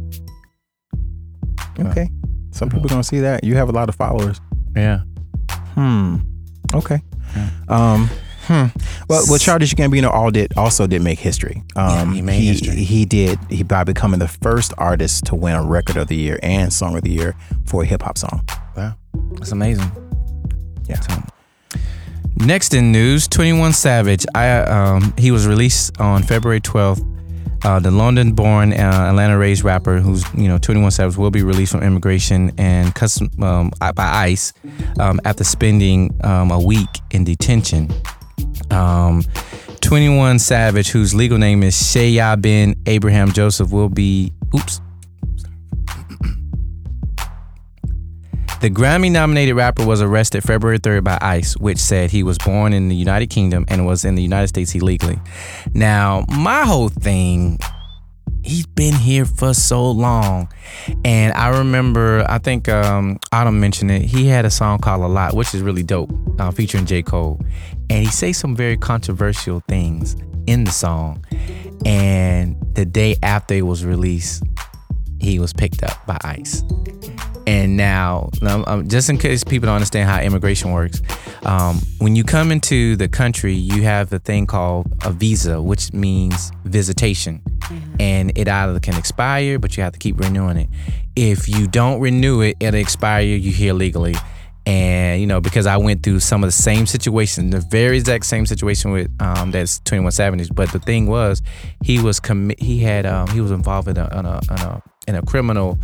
Okay. 1.78 2.10
Some 2.50 2.68
people 2.70 2.88
gonna 2.88 3.04
see 3.04 3.20
that. 3.20 3.44
You 3.44 3.54
have 3.54 3.68
a 3.68 3.72
lot 3.72 3.88
of 3.88 3.94
followers. 3.94 4.40
Yeah. 4.74 5.00
Hmm. 5.78 6.16
Okay. 6.74 7.00
Um. 7.68 8.10
Hmm. 8.48 8.66
Well, 9.08 9.24
well, 9.28 9.38
Childish 9.38 9.74
Gambino 9.74 10.10
all 10.10 10.30
did 10.30 10.56
also 10.56 10.86
did 10.86 11.02
make 11.02 11.18
history. 11.18 11.62
Um, 11.76 12.08
Yeah, 12.08 12.14
he 12.14 12.22
made 12.22 12.40
history. 12.40 12.76
He 12.76 13.04
did. 13.04 13.38
He 13.50 13.62
by 13.62 13.84
becoming 13.84 14.18
the 14.18 14.26
first 14.28 14.72
artist 14.78 15.26
to 15.26 15.34
win 15.36 15.54
a 15.54 15.62
Record 15.64 15.98
of 15.98 16.08
the 16.08 16.16
Year 16.16 16.40
and 16.42 16.72
Song 16.72 16.96
of 16.96 17.02
the 17.02 17.10
Year 17.10 17.36
for 17.66 17.82
a 17.82 17.86
hip 17.86 18.02
hop 18.02 18.16
song. 18.18 18.42
Wow. 18.76 18.94
That's 19.34 19.52
amazing. 19.52 19.90
Yeah. 20.88 20.98
So, 21.00 21.78
next 22.36 22.72
in 22.74 22.90
news, 22.90 23.28
21 23.28 23.72
Savage. 23.74 24.24
I 24.34 24.48
um 24.62 25.12
he 25.18 25.30
was 25.30 25.46
released 25.46 26.00
on 26.00 26.22
February 26.22 26.60
12th. 26.60 27.04
Uh, 27.64 27.80
the 27.80 27.90
London-born, 27.90 28.72
uh, 28.72 29.08
Atlanta-raised 29.10 29.64
rapper, 29.64 29.98
who's 30.00 30.24
you 30.34 30.48
know 30.48 30.58
21 30.58 30.90
Savage, 30.92 31.16
will 31.16 31.30
be 31.30 31.42
released 31.42 31.72
from 31.72 31.82
immigration 31.82 32.52
and 32.58 32.94
custom 32.94 33.30
um, 33.42 33.70
by 33.80 33.92
ICE 33.96 34.52
um, 35.00 35.20
after 35.24 35.44
spending 35.44 36.14
um, 36.24 36.50
a 36.50 36.58
week 36.58 36.88
in 37.10 37.24
detention. 37.24 37.90
Um, 38.70 39.24
21 39.80 40.38
Savage, 40.38 40.90
whose 40.90 41.14
legal 41.14 41.38
name 41.38 41.62
is 41.62 41.74
Shéyaa 41.74 42.40
bin 42.40 42.76
Abraham 42.86 43.32
Joseph, 43.32 43.72
will 43.72 43.88
be. 43.88 44.32
Oops. 44.54 44.80
The 48.60 48.70
Grammy 48.70 49.08
nominated 49.08 49.54
rapper 49.54 49.86
was 49.86 50.02
arrested 50.02 50.42
February 50.42 50.80
3rd 50.80 51.04
by 51.04 51.16
ICE, 51.20 51.56
which 51.58 51.78
said 51.78 52.10
he 52.10 52.24
was 52.24 52.38
born 52.38 52.72
in 52.72 52.88
the 52.88 52.96
United 52.96 53.28
Kingdom 53.28 53.64
and 53.68 53.86
was 53.86 54.04
in 54.04 54.16
the 54.16 54.22
United 54.22 54.48
States 54.48 54.74
illegally. 54.74 55.20
Now, 55.74 56.24
my 56.28 56.64
whole 56.64 56.88
thing, 56.88 57.60
he's 58.42 58.66
been 58.66 58.94
here 58.94 59.24
for 59.24 59.54
so 59.54 59.88
long. 59.88 60.48
And 61.04 61.32
I 61.34 61.56
remember, 61.56 62.26
I 62.28 62.38
think 62.38 62.68
um, 62.68 63.20
Autumn 63.30 63.60
mentioned 63.60 63.92
it, 63.92 64.02
he 64.02 64.26
had 64.26 64.44
a 64.44 64.50
song 64.50 64.80
called 64.80 65.02
A 65.02 65.06
Lot, 65.06 65.34
which 65.34 65.54
is 65.54 65.62
really 65.62 65.84
dope, 65.84 66.10
uh, 66.40 66.50
featuring 66.50 66.84
J. 66.84 67.02
Cole. 67.02 67.40
And 67.88 68.04
he 68.04 68.10
says 68.10 68.38
some 68.38 68.56
very 68.56 68.76
controversial 68.76 69.62
things 69.68 70.16
in 70.48 70.64
the 70.64 70.72
song. 70.72 71.24
And 71.86 72.56
the 72.74 72.84
day 72.84 73.14
after 73.22 73.54
it 73.54 73.62
was 73.62 73.84
released, 73.84 74.42
he 75.20 75.38
was 75.38 75.52
picked 75.52 75.84
up 75.84 76.04
by 76.06 76.18
ICE. 76.24 76.64
And 77.48 77.78
now, 77.78 78.28
um, 78.42 78.88
just 78.88 79.08
in 79.08 79.16
case 79.16 79.42
people 79.42 79.68
don't 79.68 79.76
understand 79.76 80.06
how 80.06 80.20
immigration 80.20 80.70
works, 80.70 81.00
um, 81.46 81.80
when 81.96 82.14
you 82.14 82.22
come 82.22 82.52
into 82.52 82.94
the 82.96 83.08
country, 83.08 83.54
you 83.54 83.84
have 83.84 84.12
a 84.12 84.18
thing 84.18 84.44
called 84.44 84.86
a 85.06 85.10
visa, 85.10 85.62
which 85.62 85.90
means 85.94 86.52
visitation. 86.64 87.40
And 87.98 88.36
it 88.36 88.48
either 88.48 88.78
can 88.80 88.96
expire, 88.96 89.58
but 89.58 89.78
you 89.78 89.82
have 89.82 89.94
to 89.94 89.98
keep 89.98 90.20
renewing 90.20 90.58
it. 90.58 90.68
If 91.16 91.48
you 91.48 91.66
don't 91.66 92.00
renew 92.00 92.42
it, 92.42 92.58
it'll 92.60 92.78
expire 92.78 93.22
you 93.22 93.50
here 93.50 93.72
legally. 93.72 94.14
And 94.66 95.18
you 95.18 95.26
know, 95.26 95.40
because 95.40 95.66
I 95.66 95.78
went 95.78 96.02
through 96.02 96.20
some 96.20 96.44
of 96.44 96.48
the 96.48 96.52
same 96.52 96.84
situation, 96.84 97.48
the 97.48 97.60
very 97.70 97.96
exact 97.96 98.26
same 98.26 98.44
situation 98.44 98.90
with 98.90 99.10
um, 99.20 99.52
that's 99.52 99.80
Twenty 99.80 100.02
One 100.02 100.12
Savage. 100.12 100.54
But 100.54 100.70
the 100.72 100.80
thing 100.80 101.06
was, 101.06 101.40
he 101.82 101.98
was 101.98 102.20
commit. 102.20 102.60
He 102.60 102.80
had 102.80 103.06
um, 103.06 103.28
he 103.28 103.40
was 103.40 103.52
involved 103.52 103.88
in 103.88 103.96
a 103.96 104.04
in 104.18 104.26
a, 104.26 104.40
in 104.50 104.58
a, 104.58 104.82
in 105.08 105.14
a 105.16 105.22
criminal 105.22 105.78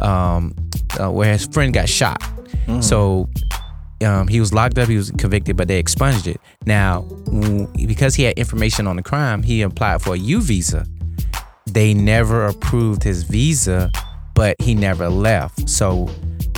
um, 0.00 0.54
uh, 0.98 1.10
where 1.10 1.32
his 1.32 1.46
friend 1.46 1.72
got 1.72 1.88
shot. 1.88 2.20
So 2.80 3.28
um, 4.04 4.28
he 4.28 4.40
was 4.40 4.52
locked 4.52 4.78
up. 4.78 4.88
He 4.88 4.96
was 4.96 5.10
convicted, 5.12 5.56
but 5.56 5.68
they 5.68 5.78
expunged 5.78 6.26
it. 6.26 6.40
Now, 6.66 7.02
because 7.76 8.14
he 8.14 8.22
had 8.24 8.38
information 8.38 8.86
on 8.86 8.96
the 8.96 9.02
crime, 9.02 9.42
he 9.42 9.62
applied 9.62 10.02
for 10.02 10.14
a 10.14 10.18
U 10.18 10.40
visa. 10.40 10.86
They 11.66 11.94
never 11.94 12.46
approved 12.46 13.02
his 13.02 13.24
visa, 13.24 13.90
but 14.34 14.56
he 14.60 14.74
never 14.74 15.08
left. 15.08 15.68
So 15.68 16.08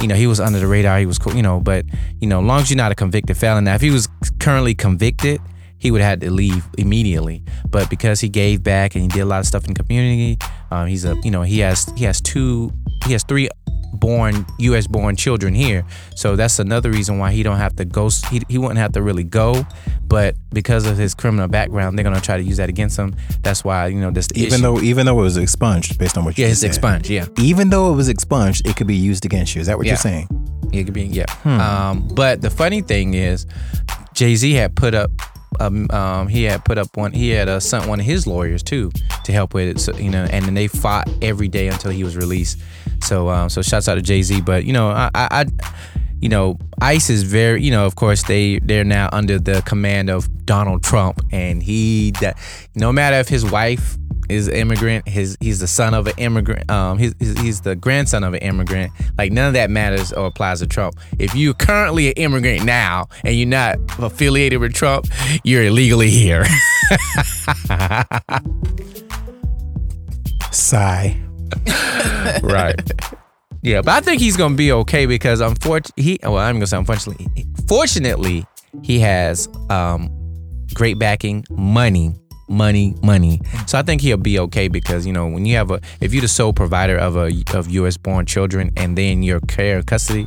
you 0.01 0.09
know, 0.09 0.16
he 0.16 0.27
was 0.27 0.41
under 0.41 0.59
the 0.59 0.66
radar. 0.66 0.99
He 0.99 1.07
was 1.07 1.18
cool, 1.18 1.35
you 1.35 1.43
know, 1.43 1.61
but 1.61 1.85
you 2.20 2.27
know, 2.27 2.41
as 2.41 2.47
long 2.47 2.61
as 2.61 2.70
you're 2.70 2.77
not 2.77 2.93
a 2.93 2.95
convicted 2.95 3.37
felon. 3.37 3.64
Now, 3.64 3.75
if 3.75 3.81
he 3.81 3.91
was 3.91 4.09
currently 4.41 4.75
convicted, 4.75 5.41
he 5.83 5.91
would 5.91 6.01
have 6.01 6.11
had 6.11 6.20
to 6.20 6.30
leave 6.30 6.64
immediately. 6.78 7.43
But 7.68 7.91
because 7.91 8.20
he 8.20 8.28
gave 8.28 8.62
back 8.62 8.95
and 8.95 9.03
he 9.03 9.09
did 9.09 9.20
a 9.20 9.24
lot 9.24 9.41
of 9.41 9.47
stuff 9.47 9.66
in 9.66 9.74
the 9.74 9.83
community, 9.83 10.39
um, 10.70 10.87
he's 10.87 11.05
a, 11.05 11.16
you 11.24 11.30
know, 11.33 11.43
he 11.43 11.59
has 11.59 11.93
he 11.97 12.05
has 12.05 12.20
two, 12.20 12.72
he 13.05 13.12
has 13.12 13.24
three 13.24 13.49
born 13.95 14.47
U.S. 14.59 14.87
born 14.87 15.16
children 15.16 15.55
here. 15.55 15.85
So 16.14 16.37
that's 16.37 16.61
another 16.61 16.91
reason 16.91 17.18
why 17.18 17.33
he 17.33 17.43
don't 17.43 17.57
have 17.59 17.74
to 17.76 17.85
go. 17.85 18.11
He, 18.30 18.43
he 18.49 18.59
wouldn't 18.59 18.78
have 18.78 18.93
to 18.93 19.03
really 19.03 19.24
go, 19.24 19.66
but 20.07 20.37
because 20.53 20.87
of 20.87 20.97
his 20.97 21.14
criminal 21.14 21.49
background, 21.49 21.99
they're 21.99 22.05
gonna 22.05 22.20
try 22.20 22.37
to 22.37 22.43
use 22.45 22.59
that 22.59 22.68
against 22.68 22.97
him. 22.97 23.16
That's 23.43 23.64
why 23.64 23.89
you 23.89 23.99
know 24.01 24.12
this. 24.12 24.28
Even 24.37 24.53
issue. 24.55 24.62
though 24.62 24.80
even 24.80 25.07
though 25.07 25.18
it 25.18 25.22
was 25.22 25.37
expunged 25.37 25.99
based 25.99 26.16
on 26.16 26.24
what 26.24 26.39
you 26.39 26.45
yeah, 26.45 26.51
it's 26.53 26.62
expunged. 26.62 27.11
Yeah, 27.11 27.26
Even 27.39 27.70
though 27.70 27.93
it 27.93 27.97
was 27.97 28.09
expunged, 28.09 28.66
it 28.68 28.76
could 28.76 28.87
be 28.87 28.95
used 28.97 29.24
against 29.24 29.55
you. 29.57 29.61
Is 29.61 29.66
that 29.66 29.76
what 29.78 29.87
Yeah. 29.87 29.93
you're 29.95 29.97
saying? 29.99 30.28
it 30.72 30.85
could 30.85 30.95
be. 30.95 31.03
Yeah. 31.03 31.26
Um, 31.45 32.09
but 32.14 32.41
the 32.41 32.49
funny 32.51 32.80
thing 32.83 33.14
is, 33.14 33.47
Jay 34.14 34.37
Z 34.37 34.53
had 34.53 34.74
put 34.76 34.95
up. 34.95 35.11
Um, 35.61 35.91
um, 35.91 36.29
he 36.29 36.45
had 36.45 36.65
put 36.65 36.79
up 36.79 36.97
one. 36.97 37.13
He 37.13 37.31
had 37.31 37.49
uh, 37.49 37.61
sent 37.61 37.87
one 37.87 38.01
of 38.01 38.07
his 38.07 38.27
lawyers 38.27 38.63
too 38.63 38.91
to 39.25 39.33
help 39.33 39.55
with 39.55 39.69
it. 39.69 39.81
So 39.81 39.97
you 39.97 40.11
know, 40.11 40.27
and 40.31 40.45
then 40.45 40.55
they 40.55 40.69
fought 40.69 41.09
every 41.21 41.49
day 41.49 41.69
until 41.69 41.91
he 41.91 42.05
was 42.05 42.17
released. 42.17 42.59
So 43.03 43.29
um, 43.29 43.49
so 43.49 43.63
shouts 43.63 43.89
out 43.89 43.95
to 43.97 44.03
Jay 44.03 44.23
Z. 44.23 44.41
But 44.43 44.65
you 44.65 44.73
know, 44.73 44.89
I, 44.89 45.11
I, 45.15 45.29
I, 45.31 45.45
you 46.21 46.29
know, 46.29 46.59
ICE 46.81 47.11
is 47.11 47.23
very. 47.23 47.63
You 47.63 47.71
know, 47.71 47.87
of 47.87 47.97
course 47.97 48.23
they 48.25 48.59
they're 48.61 48.85
now 48.85 49.09
under 49.13 49.39
the 49.39 49.63
command 49.63 50.11
of 50.11 50.29
Donald 50.47 50.83
Trump, 50.83 51.21
and 51.33 51.63
he 51.63 52.13
no 52.75 52.93
matter 52.93 53.17
if 53.17 53.29
his 53.29 53.45
wife 53.45 53.97
is 54.33 54.49
immigrant, 54.49 55.07
his 55.07 55.37
he's 55.41 55.61
the 55.61 55.66
son 55.66 55.95
of 55.95 56.07
an 56.07 56.14
immigrant. 56.16 56.70
Um, 56.70 56.99
he's 56.99 57.14
he's 57.18 57.39
he's 57.41 57.61
the 57.61 57.76
grandson 57.76 58.24
of 58.24 58.35
an 58.35 58.41
immigrant. 58.41 58.93
Like 59.18 59.33
none 59.33 59.49
of 59.49 59.55
that 59.55 59.70
matters 59.70 60.12
or 60.12 60.26
applies 60.26 60.61
to 60.61 60.66
Trump. 60.66 60.97
If 61.18 61.35
you're 61.35 61.55
currently 61.55 62.09
an 62.09 62.14
immigrant 62.14 62.64
now 62.64 63.09
and 63.24 63.35
you're 63.37 63.49
not 63.49 63.78
affiliated 63.99 64.61
with 64.61 64.74
Trump, 64.74 65.07
you're 65.45 65.64
illegally 65.64 66.11
here. 66.11 66.45
Sigh. 70.51 71.20
right. 72.43 72.80
Yeah, 73.62 73.80
but 73.83 73.93
I 73.93 74.01
think 74.01 74.20
he's 74.20 74.37
gonna 74.37 74.57
be 74.57 74.72
okay 74.72 75.07
because 75.07 75.41
unfortunately, 75.41 76.03
he 76.03 76.18
well, 76.22 76.39
I'm 76.39 76.57
gonna 76.57 76.66
say 76.66 76.78
unfortunately, 76.78 77.28
fortunately, 77.68 78.45
he 78.83 78.99
has 78.99 79.49
um 79.70 80.11
great 80.74 80.99
backing, 80.99 81.45
money, 81.51 82.12
money, 82.49 82.95
money. 83.03 83.40
So 83.66 83.78
I 83.78 83.82
think 83.82 84.01
he'll 84.01 84.16
be 84.16 84.38
okay 84.40 84.68
because 84.68 85.07
you 85.07 85.12
know 85.12 85.26
when 85.26 85.47
you 85.47 85.57
have 85.57 85.70
a 85.70 85.80
if 86.01 86.12
you're 86.12 86.22
the 86.22 86.28
sole 86.28 86.53
provider 86.53 86.97
of 86.97 87.16
a 87.16 87.30
of 87.55 87.70
U.S. 87.70 87.97
born 87.97 88.26
children 88.26 88.70
and 88.76 88.97
then 88.97 89.22
your 89.22 89.40
care 89.40 89.78
and 89.78 89.86
custody, 89.86 90.26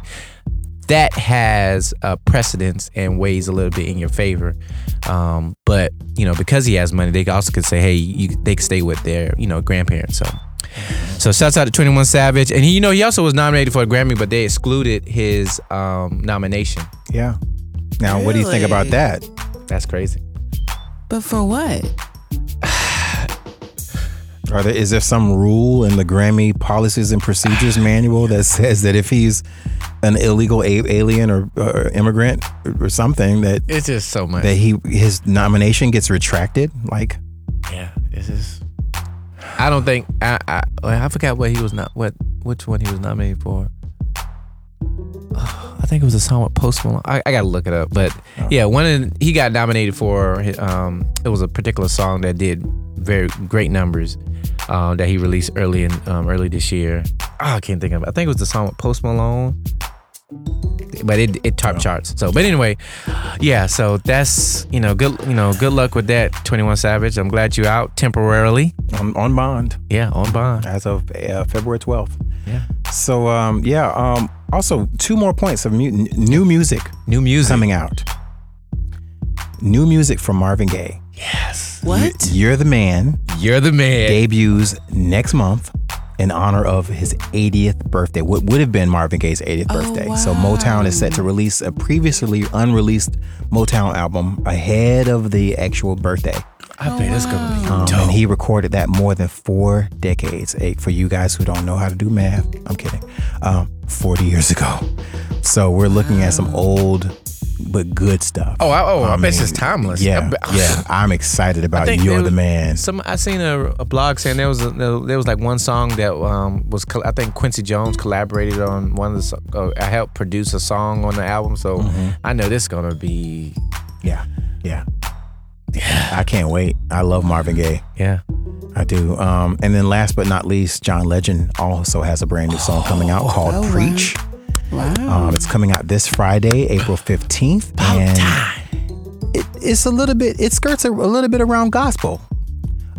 that 0.88 1.13
has 1.13 1.93
a 2.01 2.18
precedence 2.18 2.89
and 2.95 3.20
weighs 3.20 3.47
a 3.47 3.51
little 3.51 3.72
bit 3.72 3.88
in 3.88 3.97
your 3.97 4.09
favor. 4.09 4.55
Um, 5.07 5.55
but 5.66 5.91
you 6.16 6.26
know 6.26 6.36
because 6.36 6.66
he 6.66 6.76
has 6.76 6.91
money, 6.93 7.11
they 7.11 7.30
also 7.30 7.51
could 7.51 7.66
say, 7.66 7.80
hey, 7.80 7.93
you, 7.93 8.30
they 8.43 8.55
can 8.55 8.63
stay 8.63 8.82
with 8.82 9.01
their 9.03 9.34
you 9.38 9.47
know 9.47 9.61
grandparents. 9.61 10.18
So. 10.18 10.26
So 11.20 11.32
shouts 11.32 11.55
out 11.55 11.63
to 11.66 11.72
21 11.72 12.03
Savage. 12.03 12.51
And 12.51 12.61
he, 12.61 12.72
you 12.72 12.82
know, 12.82 12.91
he 12.91 13.01
also 13.01 13.24
was 13.24 13.34
nominated 13.34 13.72
for 13.72 13.84
a 13.84 13.86
Grammy, 13.86 14.20
but 14.20 14.30
they 14.30 14.43
excluded 14.43 15.07
his 15.07 15.61
um, 15.70 16.20
nomination. 16.22 16.84
Yeah. 17.09 17.38
Now, 18.01 18.22
what 18.22 18.34
do 18.34 18.39
you 18.39 18.45
think 18.45 18.66
about 18.66 18.88
that? 18.88 19.26
That's 19.68 19.86
crazy. 19.86 20.25
But 21.10 21.24
for 21.24 21.43
what? 21.43 21.84
Are 24.51 24.62
there 24.62 24.76
is 24.76 24.91
there 24.91 24.99
some 25.01 25.34
rule 25.34 25.84
in 25.86 25.95
the 25.97 26.06
Grammy 26.06 26.58
policies 26.60 27.12
and 27.12 27.22
procedures 27.22 27.78
manual 27.80 28.28
that 28.28 28.43
says 28.58 28.84
that 28.84 28.95
if 28.95 29.10
he's 29.10 29.41
an 30.03 30.16
illegal 30.18 30.62
a- 30.64 30.88
alien 30.91 31.32
or, 31.32 31.49
or 31.58 31.89
immigrant 31.89 32.45
or 32.80 32.89
something 32.89 33.41
that 33.41 33.64
It's 33.68 33.88
just 33.88 34.10
so 34.10 34.28
much. 34.28 34.43
that 34.43 34.53
he 34.56 34.76
his 34.86 35.26
nomination 35.26 35.89
gets 35.89 36.10
retracted? 36.12 36.72
Like, 36.91 37.18
yeah, 37.72 37.89
it's 38.12 38.28
just. 38.28 38.64
I 39.58 39.70
don't 39.70 39.84
think 39.84 40.06
I, 40.22 40.38
I 40.47 40.62
I 40.84 41.10
forgot 41.10 41.38
what 41.38 41.49
he 41.51 41.60
was 41.62 41.74
not 41.74 41.91
what 41.95 42.14
which 42.43 42.68
one 42.68 42.82
he 42.82 42.89
was 42.91 42.99
nominated 42.99 43.41
for. 43.41 43.70
Oh, 45.38 45.64
I 45.82 45.88
think 45.88 46.02
it 46.02 46.06
was 46.06 46.14
a 46.16 46.20
song 46.20 46.44
with 46.44 46.54
Post 46.56 46.84
Malone. 46.86 47.02
I, 47.06 47.22
I 47.26 47.32
gotta 47.32 47.48
look 47.48 47.68
it 47.68 47.74
up, 47.74 47.90
but 47.94 48.16
yeah, 48.50 48.66
one 48.66 49.12
he 49.20 49.32
got 49.34 49.52
nominated 49.52 49.96
for. 49.96 50.42
Um, 50.60 51.06
it 51.24 51.30
was 51.30 51.42
a 51.42 51.48
particular 51.48 51.90
song 51.90 52.22
that 52.22 52.38
did 52.38 52.64
very 52.98 53.28
great 53.48 53.70
numbers 53.72 54.18
uh, 54.70 54.96
that 54.96 55.08
he 55.08 55.18
released 55.18 55.52
early 55.56 55.84
in 55.84 55.92
um, 56.08 56.28
early 56.28 56.48
this 56.48 56.72
year. 56.72 57.04
Oh, 57.22 57.28
I 57.40 57.60
can't 57.60 57.80
think 57.82 57.94
of 57.94 58.04
it. 58.04 58.10
I 58.10 58.12
think 58.12 58.26
it 58.26 58.30
was 58.30 58.38
the 58.38 58.46
song 58.46 58.66
with 58.68 58.78
Post 58.78 59.04
Malone, 59.04 59.62
but 61.04 61.20
it 61.20 61.38
it 61.46 61.58
top 61.58 61.78
charts. 61.80 62.14
So, 62.18 62.32
but 62.32 62.46
anyway, 62.46 62.78
yeah. 63.40 63.66
So 63.68 63.98
that's 63.98 64.66
you 64.72 64.80
know 64.80 64.96
good 64.96 65.20
you 65.28 65.34
know 65.34 65.54
good 65.60 65.74
luck 65.74 65.94
with 65.96 66.08
that. 66.08 66.32
Twenty 66.46 66.64
One 66.64 66.78
Savage. 66.78 67.18
I'm 67.18 67.28
glad 67.28 67.58
you 67.58 67.66
out 67.66 67.96
temporarily. 67.98 68.74
on, 69.00 69.16
on 69.16 69.36
bond 69.36 69.78
Yeah, 69.90 70.10
on 70.12 70.32
bond. 70.32 70.66
as 70.66 70.86
of 70.86 71.12
uh, 71.12 71.44
February 71.46 71.80
12th. 71.80 72.12
Yeah. 72.48 72.62
So, 72.92 73.28
um, 73.28 73.64
yeah. 73.66 73.92
Um, 73.92 74.30
also, 74.56 74.88
two 74.97 75.16
more 75.18 75.34
points 75.34 75.66
of 75.66 75.72
mu- 75.74 75.91
new 76.18 76.45
music 76.45 76.82
New 77.08 77.22
music 77.22 77.49
coming 77.51 77.72
out. 77.72 78.03
New 79.62 79.86
music 79.86 80.20
from 80.20 80.36
Marvin 80.38 80.68
Gaye. 80.68 81.01
Yes. 81.14 81.80
What? 81.84 82.30
You're 82.32 82.56
the 82.58 82.66
man. 82.66 83.20
You're 83.38 83.60
the 83.62 83.72
man. 83.72 84.10
debuts 84.10 84.76
next 84.91 85.34
month 85.34 85.72
in 86.20 86.32
honor 86.32 86.64
of 86.66 86.88
his 86.88 87.14
80th 87.34 87.86
birthday. 87.86 88.22
What 88.22 88.43
would 88.43 88.60
have 88.60 88.72
been 88.72 88.89
Marvin 88.89 89.20
Gaye's 89.20 89.41
80th 89.41 89.68
Oh, 89.70 89.74
birthday. 89.82 90.16
So. 90.16 90.34
Motown 90.34 90.86
is 90.86 90.97
set 90.97 91.14
to 91.14 91.24
release 91.24 91.62
a 91.62 91.72
previously 91.72 92.43
unreleased 92.53 93.18
Motown 93.49 93.95
album 93.95 94.41
ahead 94.45 95.08
of 95.08 95.32
the 95.32 95.58
actual 95.58 95.95
birthday. 95.95 96.36
I 96.78 96.89
bet 96.97 97.14
it's 97.16 97.26
gonna 97.26 97.62
be 97.62 97.68
Um, 97.70 97.86
dope. 97.86 97.97
and 97.99 98.12
he 98.12 98.26
recorded 98.26 98.74
that 98.74 98.89
more 98.89 99.16
than 99.16 99.30
four 99.30 99.88
decades. 100.01 100.53
For 100.80 100.89
you 100.89 101.08
guys 101.08 101.34
who 101.34 101.45
don't 101.45 101.66
know 101.66 101.78
how 101.78 101.88
to 101.88 101.95
do 101.95 102.10
math, 102.10 102.45
I'm 102.68 102.76
kidding. 102.76 103.01
Um, 103.41 103.70
40 103.88 104.26
years 104.26 104.52
ago. 104.52 104.80
So 105.42 105.70
we're 105.72 105.88
looking 105.90 106.22
at 106.24 106.34
some 106.34 106.54
old 106.56 107.16
but 107.72 107.96
good 107.96 108.22
stuff. 108.22 108.58
Oh, 108.60 108.70
I, 108.70 108.82
oh, 108.84 109.04
I, 109.04 109.10
bet 109.16 109.34
mean, 109.34 109.42
it's 109.42 109.52
timeless. 109.52 110.02
Yeah, 110.02 110.30
yeah. 110.54 110.84
I'm 110.90 111.12
excited 111.12 111.64
about 111.64 111.88
You're 111.88 111.98
there 111.98 112.18
the 112.18 112.24
was- 112.26 112.34
Man. 112.34 112.78
Some 112.78 113.02
I 113.06 113.16
seen 113.16 113.40
a, 113.42 113.66
a 113.80 113.86
blog 113.86 114.20
saying 114.20 114.38
there 114.38 114.48
was 114.50 114.62
a, 114.64 114.70
there 114.72 115.18
was 115.18 115.26
like 115.28 115.40
one 115.40 115.58
song 115.60 115.90
that 115.96 116.14
um 116.14 116.70
was 116.70 116.86
I 117.06 117.12
think 117.12 117.34
Quincy 117.34 117.62
Jones 117.64 117.96
collaborated 117.98 118.60
on 118.62 118.96
one 118.96 119.16
of 119.16 119.22
the 119.30 119.42
uh, 119.58 119.72
I 119.80 119.86
helped 119.86 120.16
produce 120.16 120.54
a 120.54 120.60
song 120.60 121.06
on 121.06 121.16
the 121.16 121.26
album, 121.26 121.56
so 121.56 121.78
Mm-hmm. 121.80 122.10
I 122.24 122.34
know 122.34 122.50
this 122.50 122.64
is 122.64 122.68
gonna 122.68 122.96
be 122.96 123.54
Yeah, 124.04 124.26
yeah. 124.64 124.84
I 125.74 126.24
can't 126.26 126.49
wait. 126.49 126.76
I 126.91 127.01
love 127.01 127.24
Marvin 127.26 127.55
Gaye. 127.55 127.82
yeah. 127.97 128.20
I 128.78 128.84
do. 128.84 129.16
Um, 129.18 129.57
and 129.63 129.74
then 129.74 129.88
last 129.88 130.16
but 130.18 130.28
not 130.28 130.45
least, 130.45 130.84
John 130.84 131.05
Legend 131.05 131.51
also 131.59 132.01
has 132.01 132.22
a 132.22 132.26
brand 132.26 132.51
new 132.51 132.57
song 132.57 132.84
coming 132.84 133.09
out 133.09 133.26
called 133.30 133.53
Oh. 133.55 133.72
Preach. 133.72 134.16
Wow. 134.72 134.93
Um, 135.28 135.34
it's 135.34 135.45
coming 135.45 135.72
out 135.72 135.88
this 135.88 136.07
Friday, 136.07 136.68
April 136.68 136.97
15th. 136.97 137.72
and 137.80 138.20
It, 139.34 139.45
it's 139.61 139.86
a 139.86 139.89
little 139.91 140.16
bit, 140.16 140.39
it 140.41 140.51
skirts 140.51 140.84
a, 140.84 140.89
a 140.91 140.91
little 140.91 141.30
bit 141.30 141.39
around 141.39 141.72
gospel. 141.72 142.20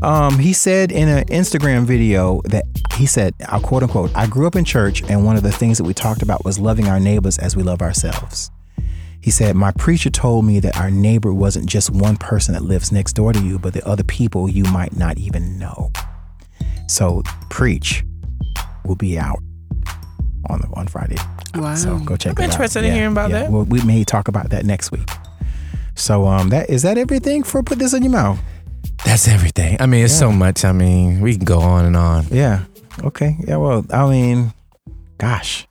Um, 0.03 0.39
he 0.39 0.53
said 0.55 0.93
in 0.93 1.09
an 1.09 1.25
Instagram 1.27 1.85
video 1.85 2.41
that 2.47 2.65
he 2.97 3.05
said, 3.07 3.35
I'll 3.49 3.61
quote 3.61 3.83
unquote, 3.83 4.11
I 4.15 4.27
grew 4.27 4.47
up 4.47 4.57
in 4.57 4.65
church, 4.65 5.03
and 5.11 5.25
one 5.27 5.37
of 5.37 5.43
the 5.43 5.53
things 5.53 5.77
that 5.79 5.85
we 5.85 5.93
talked 5.95 6.23
about 6.23 6.45
was 6.45 6.59
loving 6.59 6.89
our 6.89 7.01
neighbors 7.01 7.37
as 7.39 7.55
we 7.57 7.63
love 7.63 7.83
ourselves. 7.83 8.51
He 9.21 9.31
said, 9.31 9.57
My 9.57 9.73
preacher 9.73 10.11
told 10.11 10.45
me 10.45 10.61
that 10.61 10.77
our 10.77 10.91
neighbor 10.91 11.33
wasn't 11.33 11.67
just 11.67 11.91
one 11.91 12.17
person 12.17 12.55
that 12.55 12.63
lives 12.63 12.93
next 12.93 13.15
door 13.15 13.33
to 13.33 13.41
you, 13.41 13.59
but 13.59 13.73
the 13.75 13.87
other 13.87 14.05
people 14.05 14.49
you 14.49 14.65
might 14.65 14.97
not 14.97 15.19
even 15.19 15.59
know. 15.59 15.91
So, 16.89 17.23
Preach 17.51 18.05
will 18.85 18.95
be 18.95 19.19
out 19.19 19.39
on 20.49 20.61
the, 20.61 20.69
on 20.75 20.87
Friday. 20.87 21.17
Wow. 21.55 21.75
So 21.75 21.99
go 21.99 22.17
check 22.17 22.39
I'm 22.39 22.45
it 22.45 22.47
out. 22.47 22.53
interested 22.53 22.85
in 22.85 22.93
hearing 22.93 23.13
about 23.13 23.31
that. 23.31 23.51
Well, 23.51 23.65
we 23.65 23.83
may 23.83 24.05
talk 24.05 24.29
about 24.29 24.51
that 24.51 24.65
next 24.65 24.93
week. 24.93 25.09
So 25.95 26.27
um, 26.27 26.51
that 26.51 26.69
is 26.71 26.83
that 26.83 26.99
everything 26.99 27.43
for 27.43 27.63
put 27.63 27.79
this 27.79 27.95
in 27.95 28.03
your 28.03 28.13
mouth. 28.13 28.39
That's 29.05 29.29
everything. 29.29 29.77
I 29.81 29.87
mean, 29.87 30.05
it's 30.05 30.17
so 30.17 30.31
much. 30.31 30.65
I 30.65 30.73
mean, 30.73 31.21
we 31.21 31.37
can 31.37 31.45
go 31.45 31.61
on 31.61 31.85
and 31.85 31.97
on. 31.97 32.27
Yeah. 32.31 32.65
Okay. 33.03 33.37
Yeah. 33.47 33.57
Well, 33.57 33.85
I 33.91 34.09
mean, 34.09 34.53
gosh, 35.19 35.67